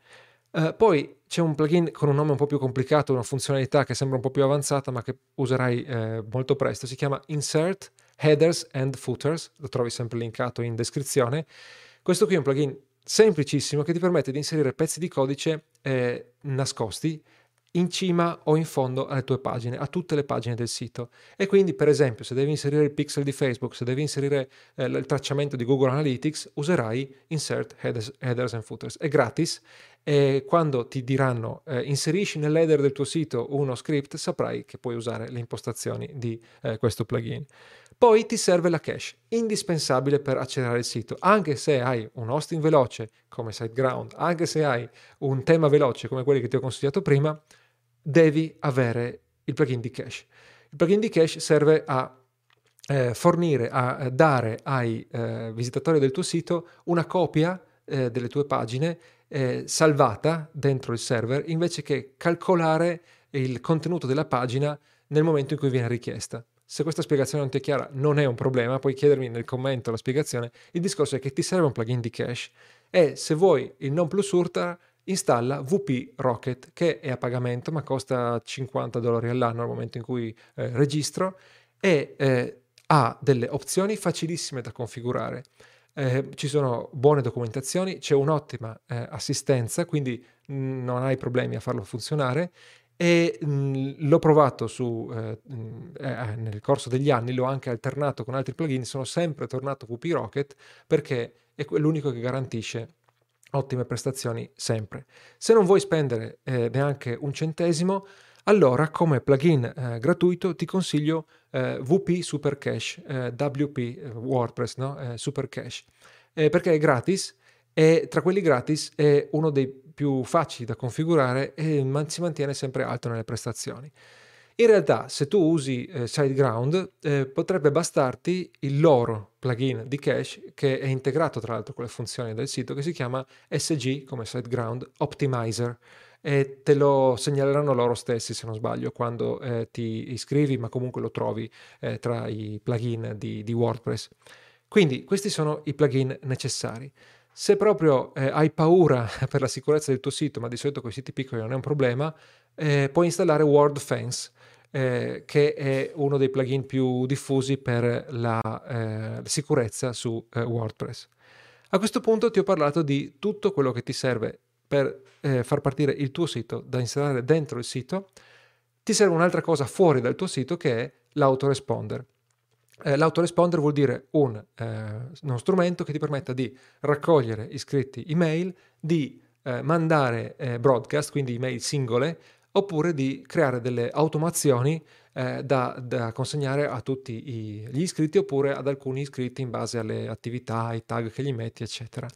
Uh, 0.51 0.77
poi 0.77 1.21
c'è 1.27 1.41
un 1.41 1.55
plugin 1.55 1.93
con 1.93 2.11
un 2.11 2.15
nome 2.17 2.33
un 2.33 2.37
po' 2.37 2.45
più 2.45 2.59
complicato, 2.59 3.13
una 3.15 3.23
funzionalità 3.23 3.85
che 3.85 3.95
sembra 3.95 4.17
un 4.17 4.23
po' 4.23 4.31
più 4.31 4.43
avanzata, 4.43 4.91
ma 4.91 5.01
che 5.01 5.17
userai 5.37 5.83
eh, 5.85 6.25
molto 6.31 6.57
presto. 6.57 6.87
Si 6.87 6.95
chiama 6.95 7.19
Insert 7.29 7.91
Headers 8.23 8.67
and 8.73 8.97
Footers, 8.97 9.53
lo 9.57 9.69
trovi 9.69 9.91
sempre 9.91 10.19
linkato 10.19 10.63
in 10.63 10.75
descrizione. 10.75 11.47
Questo 12.03 12.27
qui 12.27 12.35
è 12.35 12.39
un 12.39 12.45
plugin 12.45 12.77
semplicissimo 13.03 13.83
che 13.83 13.93
ti 13.93 13.99
permette 13.99 14.31
di 14.31 14.39
inserire 14.39 14.73
pezzi 14.73 15.01
di 15.01 15.09
codice 15.09 15.65
eh, 15.83 16.33
nascosti 16.43 17.23
in 17.73 17.89
cima 17.89 18.39
o 18.45 18.57
in 18.57 18.65
fondo 18.65 19.07
alle 19.07 19.23
tue 19.23 19.39
pagine, 19.39 19.77
a 19.77 19.87
tutte 19.87 20.15
le 20.15 20.25
pagine 20.25 20.55
del 20.55 20.69
sito. 20.69 21.11
E 21.37 21.47
quindi, 21.47 21.75
per 21.75 21.89
esempio, 21.89 22.25
se 22.25 22.35
devi 22.35 22.51
inserire 22.51 22.83
il 22.83 22.91
pixel 22.91 23.23
di 23.23 23.33
Facebook, 23.33 23.77
se 23.77 23.85
devi 23.85 24.01
inserire 24.01 24.51
eh, 24.75 24.87
il 24.87 25.07
tracciamento 25.07 25.57
di 25.57 25.65
Google 25.65 25.91
Analytics, 25.91 26.51
userai 26.55 27.15
Insert 27.29 27.77
Headers, 27.81 28.13
headers 28.19 28.55
and 28.55 28.63
Footers. 28.65 28.97
È 28.99 29.09
gratis 29.09 29.61
e 30.03 30.45
quando 30.47 30.87
ti 30.89 31.05
diranno 31.05 31.63
eh, 31.67 31.83
inserisci 31.83 32.39
nell'header 32.39 32.81
del 32.81 32.93
tuo 32.93 33.05
sito 33.05 33.55
uno 33.55 33.75
script, 33.75 34.17
saprai 34.17 34.65
che 34.65 34.79
puoi 34.79 34.95
usare 34.95 35.31
le 35.31 35.39
impostazioni 35.39 36.11
di 36.15 36.41
eh, 36.63 36.79
questo 36.79 37.05
plugin. 37.05 37.45
Poi 37.97 38.25
ti 38.25 38.39
serve 38.39 38.71
la 38.71 38.81
cache, 38.81 39.17
indispensabile 39.29 40.21
per 40.21 40.39
accelerare 40.39 40.79
il 40.79 40.85
sito, 40.85 41.17
anche 41.19 41.55
se 41.57 41.83
hai 41.83 42.09
un 42.15 42.31
hosting 42.31 42.63
veloce 42.63 43.11
come 43.29 43.53
SiteGround, 43.53 44.15
anche 44.17 44.47
se 44.47 44.65
hai 44.65 44.89
un 45.19 45.45
tema 45.45 45.69
veloce 45.69 46.09
come 46.09 46.25
quelli 46.25 46.41
che 46.41 46.49
ti 46.49 46.57
ho 46.57 46.61
consigliato 46.61 47.03
prima, 47.03 47.39
devi 48.01 48.57
avere 48.61 49.21
il 49.45 49.53
plugin 49.53 49.81
di 49.81 49.91
cache. 49.91 50.25
Il 50.71 50.77
plugin 50.77 51.01
di 51.01 51.11
cache 51.11 51.41
serve 51.41 51.85
a 51.87 52.17
eh, 52.89 53.13
fornire, 53.13 53.69
a 53.69 54.09
dare 54.09 54.61
ai 54.63 55.07
eh, 55.11 55.53
visitatori 55.55 55.99
del 55.99 56.11
tuo 56.11 56.23
sito 56.23 56.69
una 56.85 57.05
copia 57.05 57.63
eh, 57.85 58.11
delle 58.11 58.29
tue 58.29 58.47
pagine 58.47 58.99
eh, 59.33 59.65
salvata 59.67 60.49
dentro 60.53 60.93
il 60.93 60.99
server 60.99 61.45
invece 61.49 61.83
che 61.83 62.15
calcolare 62.17 63.03
il 63.31 63.61
contenuto 63.61 64.07
della 64.07 64.25
pagina 64.25 64.79
nel 65.09 65.23
momento 65.23 65.55
in 65.55 65.61
cui 65.61 65.71
viene 65.71 65.89
richiesta. 65.89 66.45
Se 66.65 66.83
questa 66.83 67.03
spiegazione 67.03 67.43
non 67.43 67.51
ti 67.51 67.59
è 67.59 67.61
chiara, 67.61 67.89
non 67.93 68.19
è 68.19 68.25
un 68.25 68.35
problema, 68.35 68.79
puoi 68.79 68.95
chiedermi 68.95 69.29
nel 69.29 69.45
commento 69.45 69.91
la 69.91 69.97
spiegazione. 69.97 70.53
Il 70.73 70.81
discorso 70.81 71.17
è 71.17 71.19
che 71.19 71.33
ti 71.33 71.43
serve 71.43 71.67
un 71.67 71.73
plugin 71.73 72.01
di 72.01 72.11
cache 72.11 72.51
e 72.91 73.17
se 73.17 73.35
vuoi 73.35 73.73
il 73.79 73.93
non 73.93 74.09
plus 74.09 74.31
ultra 74.33 74.79
installa 75.05 75.63
VP 75.63 76.13
Rocket 76.17 76.71
che 76.73 77.01
è 77.01 77.11
a 77.11 77.17
pagamento 77.17 77.73
ma 77.73 77.83
costa 77.83 78.41
50 78.45 79.01
dollari 79.01 79.29
all'anno 79.29 79.63
al 79.63 79.69
momento 79.69 79.99
in 79.99 80.05
cui 80.05 80.37
eh, 80.55 80.69
registro 80.69 81.39
e 81.81 82.15
eh, 82.17 82.61
ha 82.87 83.19
delle 83.21 83.49
opzioni 83.49 83.97
facilissime 83.97 84.61
da 84.61 84.73
configurare. 84.73 85.45
Eh, 86.01 86.31
ci 86.35 86.49
sono 86.49 86.89
buone 86.95 87.21
documentazioni, 87.21 87.99
c'è 87.99 88.15
un'ottima 88.15 88.75
eh, 88.87 89.07
assistenza, 89.11 89.85
quindi 89.85 90.25
non 90.47 91.03
hai 91.03 91.19
problemi 91.19 91.57
a 91.57 91.61
farlo 91.61 91.83
funzionare 91.83 92.53
e 92.97 93.39
mh, 93.39 93.97
l'ho 94.09 94.19
provato 94.19 94.67
su, 94.67 95.11
eh, 95.13 95.39
mh, 95.45 95.93
eh, 95.99 96.37
nel 96.37 96.61
corso 96.61 96.89
degli 96.89 97.11
anni, 97.11 97.35
l'ho 97.35 97.45
anche 97.45 97.69
alternato 97.69 98.25
con 98.25 98.35
altri 98.35 98.55
plugin, 98.55 98.87
sono 98.87 99.05
sempre 99.05 99.47
tornato 99.47 99.85
VP 99.85 100.05
Rocket 100.13 100.55
perché 100.87 101.35
è 101.55 101.67
l'unico 101.73 102.11
che 102.13 102.21
garantisce 102.21 102.95
ottime 103.51 103.85
prestazioni 103.85 104.51
sempre. 104.55 105.05
Se 105.37 105.53
non 105.53 105.67
vuoi 105.67 105.81
spendere 105.81 106.39
eh, 106.45 106.71
neanche 106.73 107.15
un 107.21 107.35
centesimo, 107.35 108.07
allora 108.45 108.89
come 108.89 109.21
plugin 109.21 109.65
eh, 109.77 109.99
gratuito 109.99 110.55
ti 110.55 110.65
consiglio 110.65 111.27
eh, 111.29 111.40
WP 111.51 112.21
Super 112.21 112.59
Cache, 112.59 113.03
eh, 113.07 113.35
WP 113.37 113.79
eh, 113.79 114.09
WordPress 114.15 114.77
no? 114.77 114.99
Eh, 114.99 115.19
Super 115.19 115.49
Cache, 115.49 115.83
perché 116.33 116.73
è 116.73 116.79
gratis 116.79 117.37
e 117.73 118.07
tra 118.09 118.23
quelli 118.23 118.41
gratis 118.41 118.93
è 118.95 119.29
uno 119.33 119.51
dei 119.51 119.69
più 119.69 120.23
facili 120.25 120.65
da 120.65 120.77
configurare 120.77 121.55
e 121.55 121.85
man- 121.85 122.09
si 122.09 122.21
mantiene 122.21 122.55
sempre 122.55 122.85
alto 122.85 123.09
nelle 123.09 123.25
prestazioni. 123.25 123.91
In 124.61 124.67
realtà, 124.67 125.09
se 125.09 125.27
tu 125.27 125.39
usi 125.39 125.87
eh, 125.87 126.07
SiteGround, 126.07 126.93
eh, 127.01 127.27
potrebbe 127.27 127.71
bastarti 127.71 128.51
il 128.61 128.79
loro 128.79 129.33
plugin 129.39 129.85
di 129.87 129.99
cache 129.99 130.53
che 130.53 130.79
è 130.79 130.87
integrato 130.87 131.41
tra 131.41 131.55
l'altro 131.55 131.73
con 131.73 131.85
le 131.85 131.91
funzioni 131.91 132.35
del 132.35 132.47
sito 132.47 132.75
che 132.75 132.83
si 132.83 132.93
chiama 132.93 133.25
SG 133.49 134.05
come 134.05 134.27
SiteGround 134.27 134.91
Optimizer 134.99 135.79
e 136.21 136.61
te 136.63 136.75
lo 136.75 137.15
segnaleranno 137.17 137.73
loro 137.73 137.95
stessi 137.95 138.35
se 138.35 138.47
non 138.47 138.55
sbaglio 138.55 138.91
quando 138.91 139.41
eh, 139.41 139.69
ti 139.71 140.13
iscrivi 140.13 140.59
ma 140.59 140.69
comunque 140.69 141.01
lo 141.01 141.11
trovi 141.11 141.51
eh, 141.81 141.99
tra 141.99 142.29
i 142.29 142.61
plugin 142.63 143.15
di, 143.17 143.43
di, 143.43 143.53
WordPress 143.53 144.11
quindi 144.69 145.05
questi 145.05 145.31
sono 145.31 145.63
i 145.65 145.75
plugin 145.75 146.19
necessari 146.23 146.91
se 147.33 147.57
proprio 147.57 148.13
eh, 148.15 148.29
hai 148.29 148.51
paura 148.51 149.09
per 149.31 149.41
la 149.41 149.49
sicurezza 149.49 149.91
del 149.91 150.01
tuo 150.01 150.11
sito 150.11 150.41
ma 150.41 150.49
di 150.49 150.57
solito 150.57 150.81
con 150.81 150.91
i 150.91 150.93
siti 150.93 151.13
piccoli 151.13 151.41
non 151.41 151.53
è 151.53 151.55
un 151.55 151.61
problema 151.61 152.15
eh, 152.55 152.91
puoi 152.93 153.07
installare 153.07 153.43
WordFence 153.43 154.31
eh, 154.71 155.25
che 155.27 155.55
è 155.55 155.91
uno 155.95 156.17
dei 156.17 156.31
plugin 156.31 156.67
più 156.67 157.07
diffusi 157.07 157.59
per 157.59 158.07
la 158.11 159.19
eh, 159.21 159.29
sicurezza 159.29 159.93
su 159.93 160.25
eh, 160.33 160.43
WordPress. 160.43 161.09
A 161.71 161.79
questo 161.79 162.01
punto 162.01 162.31
ti 162.31 162.39
ho 162.39 162.43
parlato 162.43 162.83
di 162.83 163.15
tutto 163.19 163.53
quello 163.53 163.73
che 163.73 163.83
ti 163.83 163.93
serve 163.93 164.41
per 164.71 165.03
eh, 165.23 165.43
far 165.43 165.61
partire 165.61 165.91
il 165.91 166.13
tuo 166.13 166.27
sito 166.27 166.63
da 166.65 166.79
installare 166.79 167.25
dentro 167.25 167.59
il 167.59 167.65
sito. 167.65 168.11
Ti 168.85 168.93
serve 168.93 169.13
un'altra 169.17 169.41
cosa 169.41 169.65
fuori 169.65 170.01
dal 170.01 170.15
tuo 170.15 170.29
sito 170.29 170.57
che 170.57 170.79
è 170.79 170.93
l'autoresponder. 171.15 172.05
Eh, 172.85 172.95
l'autoresponder 172.95 173.59
vuol 173.59 173.73
dire 173.73 174.07
un, 174.11 174.41
eh, 174.55 175.09
uno 175.23 175.39
strumento 175.39 175.83
che 175.83 175.91
ti 175.91 175.99
permetta 175.99 176.33
di 176.33 176.57
raccogliere 176.83 177.49
iscritti 177.51 178.05
email, 178.07 178.55
di 178.79 179.21
mandare 179.43 180.59
broadcast, 180.61 181.11
quindi 181.11 181.35
email 181.35 181.63
singole, 181.63 182.19
oppure 182.53 182.95
di 182.95 183.23
creare 183.27 183.61
delle 183.61 183.91
automazioni 183.91 184.83
eh, 185.13 185.43
da, 185.45 185.77
da, 185.81 186.13
consegnare 186.13 186.69
a 186.69 186.81
tutti 186.81 187.13
i, 187.13 187.69
gli 187.71 187.83
iscritti 187.83 188.19
oppure 188.19 188.53
ad 188.53 188.67
alcuni 188.69 189.03
iscritti 189.03 189.43
in 189.43 189.51
base 189.51 189.79
alle 189.79 190.09
attività, 190.09 190.67
ai 190.67 190.85
tag 190.85 191.11
che 191.11 191.23
gli 191.23 191.33
metti, 191.33 191.63
eccetera. 191.63 192.09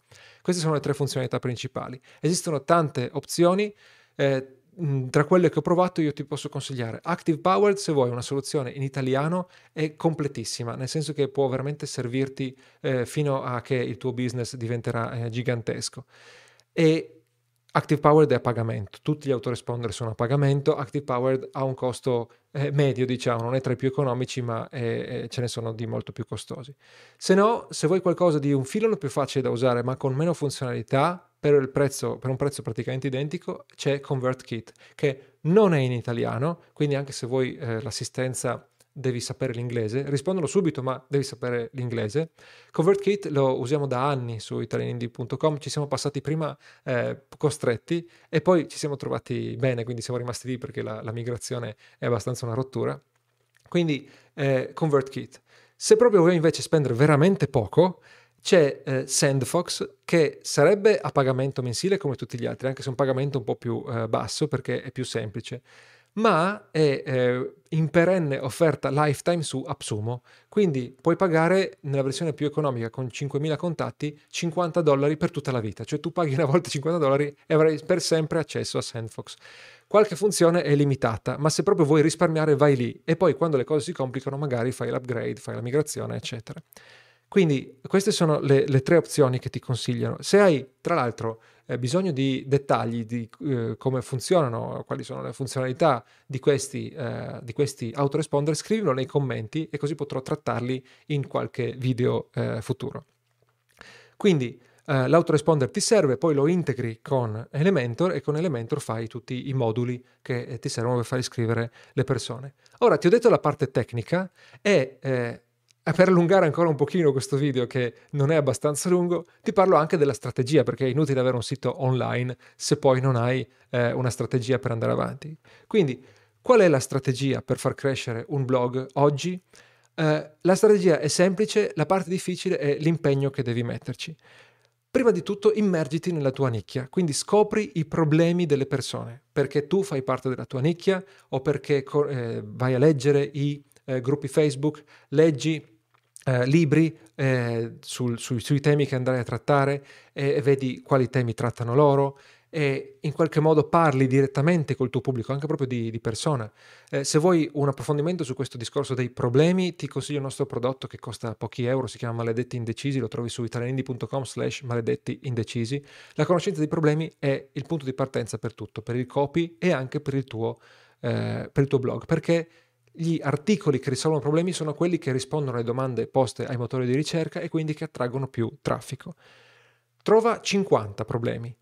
Queste 0.43 0.63
sono 0.63 0.75
le 0.75 0.81
tre 0.81 0.95
funzionalità 0.95 1.39
principali. 1.39 2.01
Esistono 2.21 2.63
tante 2.63 3.11
opzioni. 3.13 3.75
Eh, 4.15 4.59
tra 5.11 5.25
quelle 5.25 5.51
che 5.51 5.61
ho 5.61 5.63
provato 5.63 6.01
io 6.01 6.13
ti 6.13 6.25
posso 6.25 6.49
consigliare 6.49 6.99
Active 7.01 7.39
Powered 7.39 7.77
se 7.77 7.93
vuoi 7.93 8.11
una 8.11 8.23
soluzione 8.23 8.71
in 8.71 8.83
italiano 8.83 9.49
è 9.73 9.95
completissima 9.95 10.75
nel 10.75 10.89
senso 10.89 11.13
che 11.13 11.29
può 11.29 11.47
veramente 11.47 11.87
servirti 11.87 12.57
eh, 12.81 13.07
fino 13.07 13.43
a 13.45 13.61
che 13.61 13.77
il 13.77 13.99
tuo 13.99 14.13
business 14.13 14.57
diventerà 14.57 15.13
eh, 15.13 15.31
gigantesco 15.31 16.07
e 16.73 17.14
Active 17.77 18.01
Powered 18.01 18.31
è 18.31 18.35
a 18.37 18.41
pagamento, 18.41 18.99
tutti 19.03 19.27
gli 19.27 19.33
autoresponder 19.33 19.93
sono 19.93 20.11
a 20.11 20.15
pagamento, 20.15 20.77
Active 20.77 21.03
Powered 21.03 21.49
ha 21.51 21.65
un 21.65 21.75
costo 21.75 22.31
eh, 22.53 22.71
medio, 22.71 23.05
diciamo, 23.05 23.43
non 23.43 23.57
è 23.57 23.61
tra 23.61 23.73
i 23.73 23.77
più 23.77 23.89
economici, 23.89 24.43
ma 24.43 24.69
eh, 24.69 25.27
ce 25.29 25.41
ne 25.41 25.49
sono 25.49 25.73
di 25.73 25.85
molto 25.85 26.13
più 26.13 26.25
costosi. 26.25 26.73
Se 27.17 27.35
no, 27.35 27.67
se 27.71 27.89
vuoi 27.89 28.01
qualcosa 28.01 28.39
di 28.39 28.53
un 28.53 28.65
filone 28.65 28.97
più 28.97 29.09
facile 29.09 29.43
da 29.43 29.51
usare, 29.51 29.83
ma 29.83 29.97
con 29.97 30.15
meno 30.15 30.35
funzionalità, 30.35 31.29
per, 31.37 31.69
prezzo, 31.73 32.17
per 32.17 32.31
un 32.31 32.37
prezzo 32.37 32.63
praticamente 32.63 33.09
identico, 33.09 33.67
c'è 33.75 33.99
ConvertKit, 33.99 34.73
che 34.95 35.39
non 35.43 35.75
è 35.75 35.79
in 35.79 35.91
italiano, 35.91 36.63
quindi 36.73 36.95
anche 36.95 37.11
se 37.11 37.27
vuoi 37.27 37.57
eh, 37.57 37.83
l'assistenza 37.83 38.71
devi 38.97 39.19
sapere 39.19 39.53
l'inglese, 39.53 40.09
rispondono 40.09 40.47
subito 40.47 40.81
ma 40.81 41.05
devi 41.09 41.25
sapere 41.25 41.69
l'inglese. 41.73 42.31
ConvertKit 42.71 43.27
lo 43.27 43.59
usiamo 43.59 43.87
da 43.87 44.09
anni 44.09 44.39
su 44.39 44.61
italianindie.com, 44.61 45.59
ci 45.59 45.69
siamo 45.69 45.89
passati 45.89 46.21
prima 46.21 46.57
eh, 46.85 47.27
costretti 47.37 48.09
e 48.29 48.41
poi 48.41 48.69
ci 48.69 48.79
siamo 48.79 48.97
trovati 48.97 49.57
bene, 49.59 49.83
quindi 49.83 50.01
siamo 50.01 50.19
rimasti 50.19 50.47
lì 50.47 50.59
perché 50.59 50.81
la, 50.83 51.03
la 51.03 51.13
migrazione 51.13 51.75
è 51.99 52.07
abbastanza 52.07 52.47
una 52.47 52.55
rottura. 52.55 53.01
Quindi 53.69 54.09
eh, 54.35 54.71
ConvertKit. 54.73 55.43
Se 55.75 55.97
proprio 55.97 56.21
vuoi 56.21 56.37
invece 56.37 56.63
spendere 56.63 56.95
veramente 56.95 57.49
poco, 57.49 58.01
c'è 58.41 58.83
eh, 58.85 59.07
Sandfox 59.09 59.97
che 60.05 60.39
sarebbe 60.43 60.99
a 60.99 61.11
pagamento 61.11 61.63
mensile 61.63 61.97
come 61.97 62.15
tutti 62.15 62.39
gli 62.39 62.47
altri, 62.47 62.69
anche 62.69 62.83
se 62.83 62.91
un 62.91 62.95
pagamento 62.95 63.39
un 63.39 63.45
po' 63.45 63.57
più 63.57 63.83
eh, 63.89 64.07
basso 64.07 64.47
perché 64.47 64.83
è 64.83 64.93
più 64.93 65.05
semplice 65.05 65.63
ma 66.15 66.69
è 66.71 67.03
eh, 67.05 67.53
in 67.71 67.89
perenne 67.89 68.39
offerta 68.39 68.91
lifetime 68.91 69.43
su 69.43 69.65
Absumo, 69.67 70.23
quindi 70.49 70.95
puoi 71.01 71.17
pagare 71.17 71.79
nella 71.81 72.03
versione 72.03 72.33
più 72.33 72.47
economica 72.47 72.91
con 72.91 73.07
5.000 73.07 73.57
contatti 73.57 74.19
50 74.29 74.81
dollari 74.81 75.17
per 75.17 75.31
tutta 75.31 75.51
la 75.51 75.61
vita, 75.61 75.85
cioè 75.85 76.01
tu 76.01 76.13
paghi 76.13 76.35
una 76.35 76.45
volta 76.45 76.69
50 76.69 76.99
dollari 76.99 77.37
e 77.47 77.55
avrai 77.55 77.81
per 77.85 78.01
sempre 78.01 78.39
accesso 78.39 78.79
a 78.79 78.83
Sandfox. 78.83 79.35
Qualche 79.87 80.17
funzione 80.17 80.63
è 80.63 80.75
limitata, 80.75 81.37
ma 81.39 81.51
se 81.51 81.63
proprio 81.63 81.87
vuoi 81.87 82.03
risparmiare 82.03 82.57
vai 82.57 82.77
lì 82.77 83.01
e 83.05 83.17
poi 83.17 83.35
quando 83.35 83.57
le 83.57 83.65
cose 83.65 83.85
si 83.85 83.93
complicano 83.93 84.37
magari 84.37 84.73
fai 84.73 84.91
l'upgrade, 84.91 85.35
fai 85.35 85.55
la 85.55 85.63
migrazione, 85.63 86.17
eccetera. 86.17 86.63
Quindi 87.35 87.81
queste 87.89 88.13
sono 88.13 88.39
le, 88.39 88.65
le 88.65 88.81
tre 88.83 88.97
opzioni 88.97 89.41
che 89.41 89.51
ti 89.51 89.59
consigliano. 89.59 90.19
Se 90.21 90.39
hai, 90.39 90.65
tra 90.81 90.95
l'altro, 90.95 91.43
eh, 91.67 91.81
bisogno 91.81 92.13
di 92.13 92.45
dettagli 92.47 93.05
di 93.05 93.29
eh, 93.41 93.75
come 93.77 94.03
funzionano, 94.03 94.85
quali 94.87 95.03
sono 95.03 95.21
le 95.21 95.33
funzionalità 95.33 96.05
di 96.25 96.39
questi, 96.39 96.91
eh, 96.91 97.41
di 97.43 97.53
questi 97.53 97.91
autoresponder, 97.93 98.55
scrivilo 98.55 98.93
nei 98.93 99.07
commenti 99.07 99.69
e 99.69 99.79
così 99.79 99.97
potrò 99.97 100.23
trattarli 100.23 100.87
in 101.07 101.27
qualche 101.27 101.75
video 101.77 102.29
eh, 102.35 102.63
futuro. 102.63 103.05
Quindi 104.17 104.61
Uh, 104.87 105.07
l'autoresponder 105.07 105.71
ti 105.71 105.81
serve, 105.81 106.19
poi 106.19 106.35
lo 106.35 106.47
integri 106.47 106.99
con 107.01 107.49
Elementor 107.51 108.13
e 108.13 108.21
con 108.21 108.37
Elementor 108.37 108.83
fai 108.83 109.07
tutti 109.07 109.49
i 109.49 109.55
moduli 109.55 110.05
che 110.21 110.43
eh, 110.43 110.59
ti 110.59 110.69
servono 110.69 110.97
per 110.97 111.07
far 111.07 111.19
iscrivere 111.21 111.73
le 111.95 112.05
persone. 112.05 112.53
Ora 112.81 112.99
ti 112.99 113.07
ho 113.07 113.11
detto 113.11 113.31
la 113.31 113.39
parte 113.39 113.71
tecnica 113.71 114.31
e 114.61 114.99
eh, 115.01 115.44
per 115.93 116.09
allungare 116.09 116.47
ancora 116.47 116.71
un 116.71 116.77
pochino 116.77 117.13
questo 117.13 117.37
video 117.37 117.67
che 117.67 117.93
non 118.11 118.31
è 118.31 118.37
abbastanza 118.37 118.89
lungo, 118.89 119.27
ti 119.43 119.53
parlo 119.53 119.77
anche 119.77 119.99
della 119.99 120.15
strategia 120.15 120.63
perché 120.63 120.87
è 120.87 120.89
inutile 120.89 121.21
avere 121.21 121.37
un 121.37 121.43
sito 121.43 121.83
online 121.83 122.37
se 122.57 122.79
poi 122.79 123.03
non 123.03 123.17
hai 123.17 123.47
eh, 123.69 123.93
una 123.93 124.09
strategia 124.09 124.59
per 124.59 124.71
andare 124.71 124.93
avanti. 124.93 125.37
Quindi, 125.67 126.03
qual 126.41 126.61
è 126.61 126.69
la 126.69 126.81
strategia 126.81 127.43
per 127.43 127.59
far 127.59 127.75
crescere 127.75 128.25
un 128.29 128.47
blog 128.47 128.87
oggi? 128.95 129.39
Eh, 129.95 130.31
la 130.41 130.55
strategia 130.55 130.99
è 130.99 131.09
semplice, 131.09 131.73
la 131.75 131.87
parte 131.87 132.09
difficile 132.09 132.57
è 132.57 132.79
l'impegno 132.79 133.29
che 133.29 133.43
devi 133.43 133.63
metterci. 133.63 134.17
Prima 134.91 135.11
di 135.11 135.23
tutto 135.23 135.53
immergiti 135.53 136.13
nella 136.13 136.31
tua 136.31 136.49
nicchia, 136.49 136.89
quindi 136.89 137.13
scopri 137.13 137.73
i 137.75 137.85
problemi 137.85 138.47
delle 138.47 138.67
persone, 138.67 139.21
perché 139.33 139.67
tu 139.67 139.83
fai 139.83 140.03
parte 140.03 140.29
della 140.29 140.47
tua 140.47 140.61
nicchia 140.61 141.03
o 141.31 141.41
perché 141.41 141.85
eh, 142.09 142.43
vai 142.43 142.75
a 142.75 142.79
leggere 142.79 143.23
i 143.35 143.63
eh, 143.85 144.01
gruppi 144.01 144.29
Facebook, 144.29 144.83
leggi 145.09 145.74
eh, 146.25 146.47
libri 146.47 146.97
eh, 147.15 147.75
sul, 147.81 148.19
sui, 148.19 148.41
sui, 148.41 148.61
temi 148.61 148.87
che 148.87 148.95
andrai 148.95 149.19
a 149.19 149.25
trattare 149.25 149.85
e 150.13 150.41
vedi 150.43 150.83
quali 150.83 151.09
temi 151.09 151.35
trattano 151.35 151.75
loro 151.75 152.19
e 152.55 152.99
in 153.01 153.13
qualche 153.13 153.41
modo 153.41 153.65
parli 153.65 154.07
direttamente 154.07 154.77
col 154.77 154.89
tuo 154.89 155.01
pubblico, 155.01 155.33
anche 155.33 155.49
proprio 155.49 155.67
di, 155.67 155.91
di 155.91 155.99
persona. 155.99 156.49
Eh, 156.89 157.03
se 157.03 157.19
vuoi 157.19 157.51
un 157.55 157.67
approfondimento 157.67 158.23
su 158.23 158.33
questo 158.35 158.57
discorso 158.57 158.95
dei 158.95 159.11
problemi, 159.11 159.75
ti 159.75 159.89
consiglio 159.89 160.19
il 160.19 160.23
nostro 160.23 160.47
prodotto 160.47 160.87
che 160.87 161.01
costa 161.01 161.35
pochi 161.35 161.65
euro, 161.65 161.89
si 161.89 161.99
chiama 161.99 162.19
Maledetti 162.19 162.55
Indecisi, 162.55 163.01
lo 163.01 163.09
trovi 163.09 163.29
su 163.29 163.43
italianindi.com 163.43 164.23
slash 164.23 164.61
maledetti 164.61 165.19
indecisi. 165.25 165.85
La 166.13 166.25
conoscenza 166.25 166.61
dei 166.61 166.69
problemi 166.69 167.13
è 167.19 167.49
il 167.51 167.67
punto 167.67 167.85
di 167.85 167.93
partenza 167.93 168.39
per 168.39 168.55
tutto, 168.55 168.83
per 168.83 168.95
il 168.95 169.07
copy 169.07 169.57
e 169.59 169.73
anche 169.73 170.01
per 170.01 170.15
il 170.15 170.23
tuo, 170.23 170.61
eh, 171.01 171.51
per 171.53 171.63
il 171.65 171.69
tuo 171.69 171.81
blog, 171.81 172.07
perché 172.07 172.49
gli 172.97 173.19
articoli 173.21 173.81
che 173.81 173.91
risolvono 173.91 174.23
problemi 174.23 174.53
sono 174.53 174.73
quelli 174.73 174.99
che 174.99 175.11
rispondono 175.11 175.57
alle 175.57 175.65
domande 175.65 176.07
poste 176.07 176.47
ai 176.47 176.57
motori 176.57 176.87
di 176.87 176.95
ricerca 176.95 177.41
e 177.41 177.49
quindi 177.49 177.75
che 177.75 177.85
attraggono 177.85 178.29
più 178.29 178.51
traffico. 178.63 179.15
Trova 180.03 180.41
50 180.41 181.05
problemi. 181.05 181.55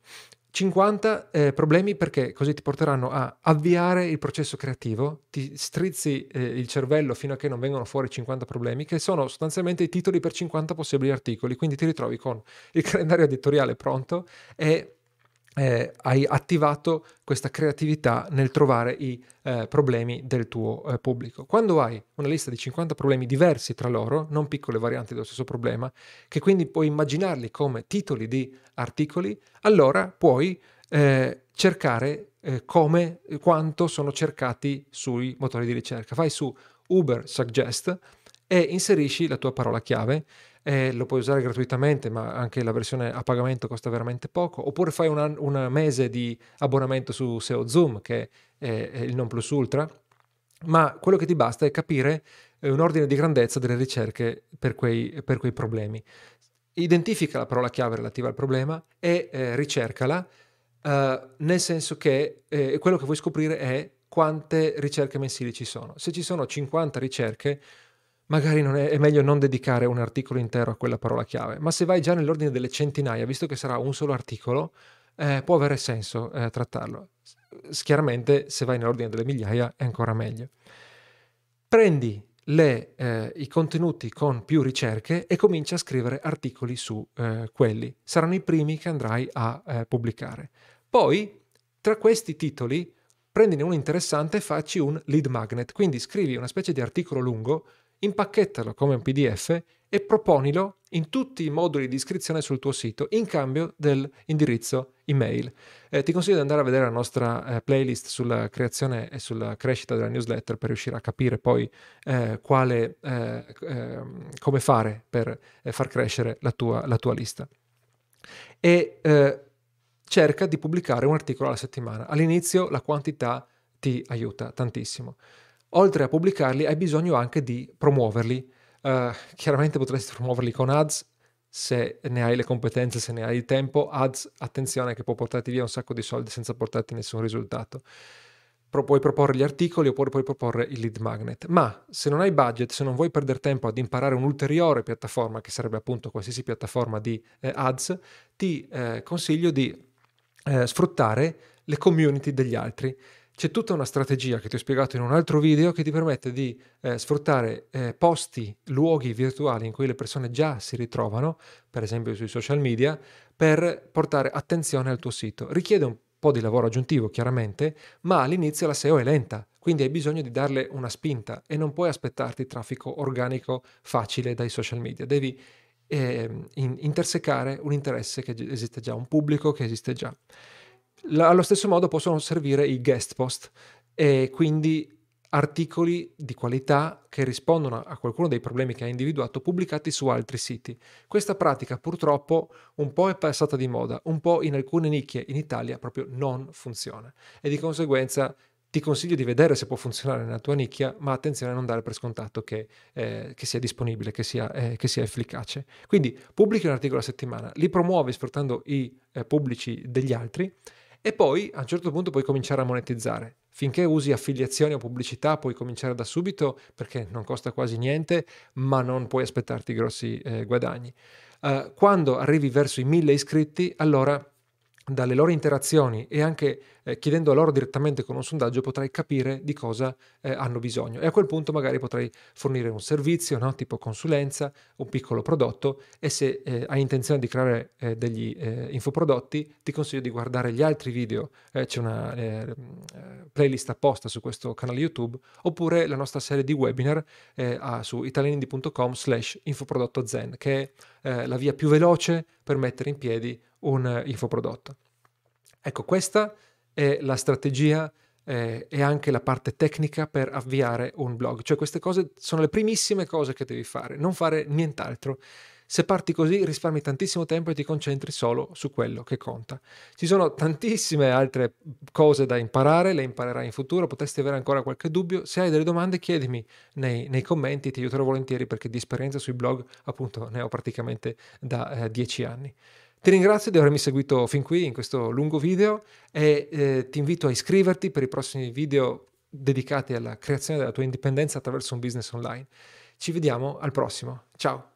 50 0.51 1.31
eh, 1.31 1.53
problemi 1.55 1.95
perché 1.95 2.35
così 2.35 2.53
ti 2.53 2.61
porteranno 2.61 3.09
a 3.09 3.39
avviare 3.41 4.05
il 4.05 4.19
processo 4.19 4.59
creativo, 4.59 5.23
ti 5.31 5.57
strizzi 5.57 6.27
eh, 6.27 6.43
il 6.43 6.67
cervello 6.67 7.15
fino 7.15 7.33
a 7.33 7.37
che 7.37 7.49
non 7.49 7.59
vengono 7.59 7.87
fuori 7.87 8.11
50 8.11 8.45
problemi, 8.45 8.85
che 8.85 8.99
sono 8.99 9.29
sostanzialmente 9.29 9.83
i 9.83 9.89
titoli 9.89 10.21
per 10.21 10.33
50 10.35 10.75
possibili 10.75 11.11
articoli, 11.11 11.57
quindi 11.57 11.77
ti 11.77 11.87
ritrovi 11.87 12.19
con 12.19 12.43
il 12.73 12.83
calendario 12.85 13.25
editoriale 13.25 13.77
pronto 13.77 14.27
e 14.55 14.97
eh, 15.55 15.93
hai 16.03 16.25
attivato 16.25 17.05
questa 17.25 17.51
creatività 17.51 18.27
nel 18.31 18.51
trovare 18.51 18.93
i 18.93 19.23
eh, 19.43 19.67
problemi 19.69 20.23
del 20.25 20.49
tuo 20.49 20.85
eh, 20.85 20.99
pubblico. 20.99 21.45
Quando 21.45 21.81
hai 21.81 22.03
una 22.15 22.29
lista 22.29 22.51
di 22.51 22.57
50 22.57 22.95
problemi 22.95 23.27
diversi 23.27 23.75
tra 23.75 23.89
loro, 23.89 24.27
non 24.31 24.49
piccole 24.49 24.79
varianti 24.79 25.13
dello 25.13 25.25
stesso 25.25 25.45
problema, 25.45 25.93
che 26.29 26.41
quindi 26.41 26.67
puoi 26.67 26.87
immaginarli 26.87 27.51
come 27.51 27.87
titoli 27.87 28.29
di 28.29 28.55
articoli, 28.75 29.39
allora 29.63 30.09
puoi 30.09 30.61
eh, 30.89 31.43
cercare 31.53 32.33
eh, 32.41 32.65
come, 32.65 33.21
quanto 33.41 33.87
sono 33.87 34.13
cercati 34.13 34.85
sui 34.91 35.37
motori 35.39 35.67
di 35.67 35.73
ricerca. 35.73 36.15
Vai 36.15 36.31
su 36.31 36.55
Uber 36.89 37.29
Suggest 37.29 37.99
e 38.47 38.59
inserisci 38.59 39.29
la 39.29 39.37
tua 39.37 39.53
parola 39.53 39.81
chiave 39.81 40.25
eh, 40.63 40.93
lo 40.93 41.07
puoi 41.07 41.21
usare 41.21 41.43
gratuitamente, 41.43 42.11
ma 42.11 42.35
anche 42.35 42.63
la 42.63 42.73
versione 42.73 43.13
a 43.13 43.23
pagamento 43.23 43.69
costa 43.69 43.91
veramente 43.91 44.29
poco, 44.29 44.67
oppure 44.67 44.91
fai 44.91 45.09
un, 45.09 45.69
mese 45.71 46.09
di 46.09 46.39
abbonamento 46.59 47.13
su 47.13 47.39
SEO 47.39 47.67
Zoom, 47.67 48.01
che 48.01 48.31
è, 48.59 48.91
è 48.93 48.99
il 49.01 49.15
non 49.15 49.29
plus 49.29 49.51
ultra, 49.51 49.89
ma 50.67 50.97
quello 51.01 51.19
che 51.19 51.27
ti 51.27 51.35
basta 51.35 51.67
è 51.67 51.71
capire 51.71 52.23
eh, 52.61 52.71
un 52.71 52.81
ordine 52.81 53.07
di 53.07 53.15
grandezza 53.15 53.59
delle 53.59 53.77
ricerche 53.77 54.45
per 54.59 54.75
quei, 54.75 55.23
per 55.25 55.39
quei 55.39 55.53
problemi. 55.53 56.03
Identifica 56.75 57.39
la 57.39 57.47
parola 57.47 57.69
chiave 57.69 57.97
relativa 57.97 58.29
al 58.29 58.35
problema 58.35 58.83
e 58.99 59.29
eh, 59.33 59.57
ricercala, 59.57 60.27
eh, 60.83 61.21
nel 61.39 61.61
senso 61.61 61.97
che 61.97 62.45
eh, 62.49 62.79
quello 62.79 62.97
che 62.97 63.05
vuoi 63.05 63.17
scoprire 63.17 63.59
è 63.59 63.91
quante 64.09 64.75
ricerche 64.77 65.19
mensili 65.19 65.53
ci 65.53 65.65
sono. 65.65 65.95
Se 65.97 66.13
ci 66.13 66.23
sono 66.23 66.47
50 66.47 66.99
ricerche, 66.99 67.61
magari 68.33 68.63
è, 68.63 68.89
è, 68.89 68.99
meglio 68.99 69.21
non 69.21 69.39
dedicare 69.39 69.85
un 69.85 69.99
articolo 69.99 70.41
intero 70.41 70.71
a 70.71 70.77
quella 70.77 70.97
parola 70.97 71.25
chiave, 71.25 71.59
ma 71.59 71.71
se 71.71 71.85
vai 71.85 72.01
già 72.01 72.15
nell'ordine 72.15 72.51
delle 72.51 72.71
centinaia, 72.71 73.27
visto 73.27 73.47
che 73.47 73.57
sarà 73.57 73.77
un 73.77 73.93
solo 73.93 74.15
articolo, 74.15 74.73
eh, 75.17 75.43
può 75.45 75.57
avere 75.57 75.77
senso 75.77 76.33
eh, 76.33 76.49
trattarlo. 76.49 77.11
Chiaramente 77.71 78.49
se 78.49 78.65
vai 78.65 78.79
nell'ordine 78.79 79.11
delle 79.11 79.27
migliaia 79.27 79.75
è 79.77 79.85
ancora 79.85 80.15
meglio. 80.15 80.49
Prendi 81.69 82.27
le, 82.45 82.95
eh, 82.97 83.33
i 83.37 83.49
contenuti 83.49 84.09
con 84.09 84.47
più 84.47 84.63
ricerche 84.63 85.27
e 85.27 85.37
comincia 85.37 85.75
a 85.75 85.79
scrivere 85.79 86.19
articoli 86.19 86.75
su 86.75 87.07
eh, 87.15 87.51
quelli. 87.53 87.95
Saranno 88.03 88.35
i 88.35 88.41
primi 88.41 88.79
che 88.79 88.89
andrai 88.89 89.29
a 89.33 89.63
eh, 89.67 89.87
pubblicare. 89.87 90.49
Poi, 90.89 91.39
tra 91.83 91.97
questi 91.97 92.35
titoli, 92.35 92.91
prendine 93.31 93.63
uno 93.63 93.75
interessante 93.75 94.39
e 94.39 94.41
facci 94.41 94.79
un 94.79 95.01
lead 95.07 95.27
magnet, 95.27 95.73
quindi 95.73 95.99
scrivi 95.99 96.37
una 96.37 96.47
specie 96.47 96.73
di 96.73 96.81
articolo 96.81 97.21
lungo 97.21 97.67
impacchettalo 98.05 98.75
come 98.75 98.95
un 98.95 99.03
PDF 99.03 99.63
e 99.89 100.01
proponilo 100.01 100.79
in 100.91 101.09
tutti 101.09 101.45
i 101.45 101.51
moduli 101.51 101.87
di 101.87 101.97
iscrizione 101.97 102.41
sul 102.41 102.59
tuo 102.59 102.73
sito 102.73 103.07
in 103.11 103.27
cambio 103.27 103.75
dell'indirizzo 103.77 104.95
email. 105.05 105.53
Eh, 105.91 106.03
ti 106.03 106.13
consiglio 106.13 106.37
di 106.37 106.41
andare 106.41 106.61
a 106.63 106.65
vedere 106.65 106.85
la 106.85 106.91
nostra 106.91 107.45
eh, 107.45 107.63
playlist 107.63 108.07
sulla 108.07 108.49
creazione 108.49 109.09
e 109.11 109.19
sulla 109.19 109.57
crescita 109.57 109.95
della 109.95 110.09
newsletter 110.09 110.57
per 110.57 110.69
riuscire 110.69 110.97
a 110.97 111.01
capire 111.01 111.39
poi 111.39 111.71
eh, 112.05 112.41
quale, 112.43 112.97
eh, 113.03 113.45
ehm, 113.61 114.29
come 114.39 114.61
fare 114.61 115.05
per 115.09 115.39
eh, 115.63 115.73
far 115.73 115.89
crescere 115.89 116.39
la 116.41 116.53
tua, 116.53 116.87
la 116.87 116.97
tua 116.97 117.15
lista. 117.15 117.47
E 118.61 118.99
eh, 119.03 119.41
cerca 120.05 120.47
di 120.47 120.59
pubblicare 120.59 121.07
un 121.07 121.15
articolo 121.15 121.49
alla 121.49 121.59
settimana. 121.59 122.07
All'inizio 122.07 122.69
la 122.71 122.81
quantità 122.81 123.47
ti 123.79 124.03
aiuta 124.09 124.53
tantissimo 124.53 125.17
oltre 125.75 126.05
a 126.05 126.09
pubblicarli 126.09 126.67
hai 126.67 126.77
bisogno 126.77 127.15
anche 127.15 127.43
di 127.43 127.73
promuoverli. 127.77 128.51
Uh, 128.83 129.11
chiaramente 129.37 129.79
potresti 129.79 130.13
promuoverli 130.15 130.51
con 130.51 130.69
ads 130.69 131.07
se 131.55 132.01
ne 132.05 132.23
hai 132.23 132.35
le 132.35 132.45
competenze, 132.45 132.99
se 132.99 133.13
ne 133.13 133.25
hai 133.25 133.37
il 133.37 133.45
tempo. 133.45 133.91
Ads, 133.91 134.33
attenzione 134.39 134.95
che 134.95 135.05
può 135.05 135.15
portarti 135.15 135.51
via 135.51 135.61
un 135.61 135.69
sacco 135.69 135.93
di 135.93 136.01
soldi 136.01 136.31
senza 136.31 136.55
portarti 136.55 136.95
nessun 136.95 137.21
risultato. 137.21 137.83
Pro- 138.71 138.85
puoi 138.85 139.01
proporre 139.01 139.37
gli 139.37 139.43
articoli 139.43 139.89
oppure 139.89 140.09
puoi 140.09 140.23
proporre 140.23 140.65
il 140.65 140.81
lead 140.81 140.97
magnet. 140.97 141.45
Ma 141.49 141.85
se 141.91 142.09
non 142.09 142.23
hai 142.23 142.33
budget, 142.33 142.73
se 142.73 142.85
non 142.85 142.95
vuoi 142.95 143.11
perdere 143.11 143.39
tempo 143.39 143.69
ad 143.69 143.77
imparare 143.77 144.15
un'ulteriore 144.15 144.83
piattaforma, 144.83 145.43
che 145.43 145.51
sarebbe 145.51 145.77
appunto 145.77 146.11
qualsiasi 146.11 146.43
piattaforma 146.43 146.99
di 147.01 147.23
eh, 147.41 147.53
ads, 147.55 147.99
ti 148.35 148.67
eh, 148.69 149.03
consiglio 149.03 149.51
di 149.51 149.79
eh, 150.45 150.67
sfruttare 150.67 151.37
le 151.65 151.77
community 151.77 152.33
degli 152.33 152.55
altri. 152.55 152.97
C'è 153.35 153.51
tutta 153.51 153.73
una 153.73 153.87
strategia 153.87 154.39
che 154.39 154.49
ti 154.49 154.57
ho 154.57 154.59
spiegato 154.59 154.97
in 154.97 155.03
un 155.03 155.13
altro 155.13 155.41
video 155.41 155.73
che 155.73 155.83
ti 155.83 155.91
permette 155.91 156.33
di 156.33 156.59
eh, 156.81 156.99
sfruttare 156.99 157.67
eh, 157.71 157.95
posti, 157.95 158.55
luoghi 158.67 159.13
virtuali 159.15 159.67
in 159.67 159.73
cui 159.73 159.87
le 159.87 159.95
persone 159.95 160.31
già 160.31 160.59
si 160.59 160.77
ritrovano, 160.77 161.39
per 161.69 161.83
esempio 161.83 162.15
sui 162.15 162.29
social 162.29 162.61
media, 162.61 162.99
per 163.35 163.89
portare 163.91 164.31
attenzione 164.31 164.91
al 164.91 164.99
tuo 164.99 165.11
sito. 165.11 165.51
Richiede 165.51 165.87
un 165.87 165.97
po' 166.19 166.31
di 166.31 166.41
lavoro 166.41 166.67
aggiuntivo, 166.67 167.09
chiaramente, 167.09 167.75
ma 168.03 168.23
all'inizio 168.23 168.67
la 168.67 168.75
SEO 168.75 168.99
è 168.99 169.03
lenta, 169.03 169.45
quindi 169.59 169.83
hai 169.83 169.91
bisogno 169.91 170.23
di 170.23 170.31
darle 170.31 170.69
una 170.71 170.91
spinta 170.91 171.43
e 171.47 171.57
non 171.57 171.73
puoi 171.73 171.89
aspettarti 171.89 172.47
traffico 172.47 173.01
organico 173.01 173.65
facile 173.81 174.35
dai 174.35 174.51
social 174.51 174.79
media. 174.79 175.07
Devi 175.07 175.37
eh, 175.87 176.31
in- 176.55 176.77
intersecare 176.79 177.59
un 177.61 177.73
interesse 177.73 178.23
che 178.23 178.37
esiste 178.39 178.81
già, 178.81 178.95
un 178.95 179.09
pubblico 179.09 179.53
che 179.53 179.65
esiste 179.65 179.95
già 179.95 180.15
allo 181.19 181.43
stesso 181.43 181.69
modo 181.69 181.89
possono 181.89 182.19
servire 182.19 182.67
i 182.67 182.81
guest 182.81 183.15
post 183.15 183.51
e 183.95 184.31
quindi 184.33 184.89
articoli 185.35 186.13
di 186.15 186.35
qualità 186.35 187.07
che 187.09 187.25
rispondono 187.25 187.83
a 187.83 187.97
qualcuno 187.97 188.29
dei 188.29 188.41
problemi 188.41 188.75
che 188.75 188.85
hai 188.85 188.91
individuato 188.91 189.41
pubblicati 189.41 189.91
su 189.91 190.09
altri 190.09 190.37
siti. 190.37 190.79
Questa 191.09 191.35
pratica 191.35 191.79
purtroppo 191.79 192.51
un 192.77 192.93
po' 192.93 193.09
è 193.09 193.17
passata 193.17 193.57
di 193.57 193.67
moda, 193.67 194.01
un 194.05 194.21
po' 194.21 194.43
in 194.43 194.55
alcune 194.55 194.89
nicchie 194.89 195.25
in 195.29 195.37
Italia 195.37 195.79
proprio 195.79 196.07
non 196.09 196.49
funziona 196.53 197.13
e 197.41 197.49
di 197.49 197.59
conseguenza 197.59 198.35
ti 198.73 198.81
consiglio 198.81 199.17
di 199.17 199.25
vedere 199.25 199.55
se 199.55 199.67
può 199.67 199.77
funzionare 199.77 200.25
nella 200.25 200.39
tua 200.39 200.55
nicchia, 200.55 200.97
ma 200.99 201.13
attenzione 201.13 201.53
a 201.53 201.55
non 201.55 201.67
dare 201.67 201.83
per 201.83 201.93
scontato 201.93 202.43
che, 202.43 202.69
eh, 202.95 203.33
che 203.35 203.45
sia 203.45 203.59
disponibile, 203.59 204.13
che 204.13 204.23
sia, 204.23 204.51
eh, 204.51 204.77
che 204.77 204.89
sia, 204.89 205.03
efficace. 205.03 205.67
Quindi 205.87 206.19
pubblichi 206.33 206.67
un 206.67 206.73
articolo 206.73 207.01
a 207.01 207.03
settimana, 207.03 207.53
li 207.57 207.69
promuovi 207.69 208.13
sfruttando 208.13 208.63
i 208.67 208.99
eh, 209.13 209.27
pubblici 209.27 209.83
degli 209.87 210.15
altri 210.15 210.51
e 211.03 211.13
poi 211.13 211.51
a 211.53 211.61
un 211.61 211.67
certo 211.67 211.91
punto 211.91 212.11
puoi 212.11 212.23
cominciare 212.23 212.63
a 212.63 212.65
monetizzare. 212.65 213.37
Finché 213.49 213.85
usi 213.85 214.13
affiliazioni 214.13 214.73
o 214.73 214.79
pubblicità 214.79 215.37
puoi 215.37 215.53
cominciare 215.53 215.95
da 215.95 216.05
subito 216.05 216.59
perché 216.75 217.07
non 217.11 217.25
costa 217.25 217.53
quasi 217.53 217.77
niente, 217.77 218.25
ma 218.55 218.81
non 218.81 219.09
puoi 219.09 219.25
aspettarti 219.25 219.75
grossi 219.75 220.19
eh, 220.19 220.45
guadagni. 220.47 220.95
Uh, 221.41 221.75
quando 221.75 222.19
arrivi 222.19 222.49
verso 222.49 222.81
i 222.81 222.85
mille 222.85 223.13
iscritti, 223.13 223.75
allora 223.77 224.32
dalle 224.85 225.15
loro 225.15 225.31
interazioni 225.31 226.07
e 226.09 226.23
anche 226.23 226.61
eh, 226.83 226.99
chiedendo 226.99 227.31
a 227.31 227.35
loro 227.35 227.53
direttamente 227.53 228.03
con 228.03 228.17
un 228.17 228.25
sondaggio 228.25 228.61
potrai 228.61 228.91
capire 228.91 229.41
di 229.43 229.53
cosa 229.53 229.95
eh, 230.21 230.33
hanno 230.33 230.59
bisogno 230.59 231.01
e 231.01 231.07
a 231.07 231.11
quel 231.13 231.27
punto 231.27 231.53
magari 231.53 231.79
potrai 231.79 232.11
fornire 232.35 232.69
un 232.69 232.81
servizio 232.81 233.39
no? 233.39 233.55
tipo 233.55 233.79
consulenza, 233.79 234.53
un 234.77 234.89
piccolo 234.89 235.23
prodotto 235.23 235.83
e 236.01 236.09
se 236.09 236.43
eh, 236.45 236.65
hai 236.69 236.81
intenzione 236.81 237.21
di 237.21 237.29
creare 237.29 237.73
eh, 237.79 237.97
degli 237.97 238.35
eh, 238.37 238.69
infoprodotti 238.71 239.57
ti 239.63 239.73
consiglio 239.73 240.03
di 240.03 240.11
guardare 240.11 240.53
gli 240.53 240.63
altri 240.63 240.91
video, 240.91 241.31
eh, 241.53 241.67
c'è 241.67 241.79
una 241.79 242.01
playlist 243.33 243.71
apposta 243.71 244.09
su 244.09 244.21
questo 244.21 244.55
canale 244.55 244.81
YouTube 244.81 245.19
oppure 245.43 245.87
la 245.87 245.97
nostra 245.97 246.21
serie 246.21 246.45
di 246.45 246.53
webinar 246.53 247.03
a, 247.59 247.83
su 247.83 248.03
italianindi.com 248.03 248.93
slash 248.93 249.39
infoprodotto 249.45 250.07
zen 250.07 250.35
che 250.37 250.73
è 251.01 251.27
la 251.27 251.37
via 251.37 251.53
più 251.53 251.69
veloce 251.69 252.25
per 252.43 252.57
mettere 252.57 252.91
in 252.91 252.99
piedi 252.99 253.41
un 253.63 254.03
infoprodotto. 254.07 254.77
Ecco, 255.61 255.85
questa 255.85 256.35
è 256.73 256.99
la 257.01 257.17
strategia 257.17 257.93
eh, 258.25 258.67
e 258.69 258.83
anche 258.83 259.11
la 259.11 259.21
parte 259.21 259.57
tecnica 259.57 260.07
per 260.07 260.31
avviare 260.33 260.93
un 260.97 261.17
blog. 261.17 261.43
Cioè 261.43 261.57
queste 261.57 261.79
cose 261.79 262.11
sono 262.17 262.41
le 262.41 262.49
primissime 262.49 263.07
cose 263.07 263.33
che 263.33 263.45
devi 263.45 263.65
fare, 263.65 263.97
non 263.97 264.13
fare 264.13 264.45
nient'altro. 264.49 265.19
Se 265.65 265.85
parti 265.85 266.13
così 266.13 266.45
risparmi 266.45 266.83
tantissimo 266.83 267.25
tempo 267.25 267.51
e 267.51 267.55
ti 267.55 267.65
concentri 267.65 268.13
solo 268.13 268.51
su 268.53 268.71
quello 268.71 269.03
che 269.05 269.17
conta. 269.17 269.59
Ci 269.95 270.07
sono 270.07 270.35
tantissime 270.35 271.11
altre 271.11 271.55
cose 271.93 272.27
da 272.27 272.37
imparare, 272.37 272.93
le 272.93 273.03
imparerai 273.03 273.47
in 273.47 273.53
futuro, 273.53 273.87
potresti 273.87 274.21
avere 274.21 274.37
ancora 274.37 274.63
qualche 274.63 274.91
dubbio. 274.91 275.25
Se 275.25 275.41
hai 275.41 275.49
delle 275.49 275.65
domande 275.65 275.99
chiedimi 275.99 276.45
nei, 276.75 277.09
nei 277.09 277.23
commenti, 277.23 277.71
ti 277.71 277.81
aiuterò 277.81 278.05
volentieri 278.05 278.47
perché 278.47 278.69
di 278.69 278.77
esperienza 278.77 279.19
sui 279.19 279.33
blog 279.33 279.65
appunto 279.85 280.29
ne 280.29 280.43
ho 280.43 280.49
praticamente 280.49 281.17
da 281.41 281.85
eh, 281.85 281.91
dieci 281.91 282.23
anni. 282.25 282.55
Ti 283.03 283.11
ringrazio 283.11 283.51
di 283.51 283.59
avermi 283.59 283.79
seguito 283.79 284.29
fin 284.29 284.45
qui 284.45 284.65
in 284.65 284.73
questo 284.73 285.11
lungo 285.11 285.41
video 285.41 285.83
e 286.13 286.49
eh, 286.53 286.89
ti 286.89 287.01
invito 287.01 287.27
a 287.27 287.33
iscriverti 287.33 287.91
per 287.91 288.05
i 288.05 288.09
prossimi 288.09 288.53
video 288.53 289.09
dedicati 289.29 289.93
alla 289.93 290.19
creazione 290.19 290.61
della 290.61 290.71
tua 290.71 290.85
indipendenza 290.85 291.39
attraverso 291.39 291.75
un 291.75 291.81
business 291.81 292.13
online. 292.13 292.47
Ci 292.97 293.11
vediamo 293.11 293.59
al 293.59 293.73
prossimo. 293.73 294.27
Ciao! 294.37 294.72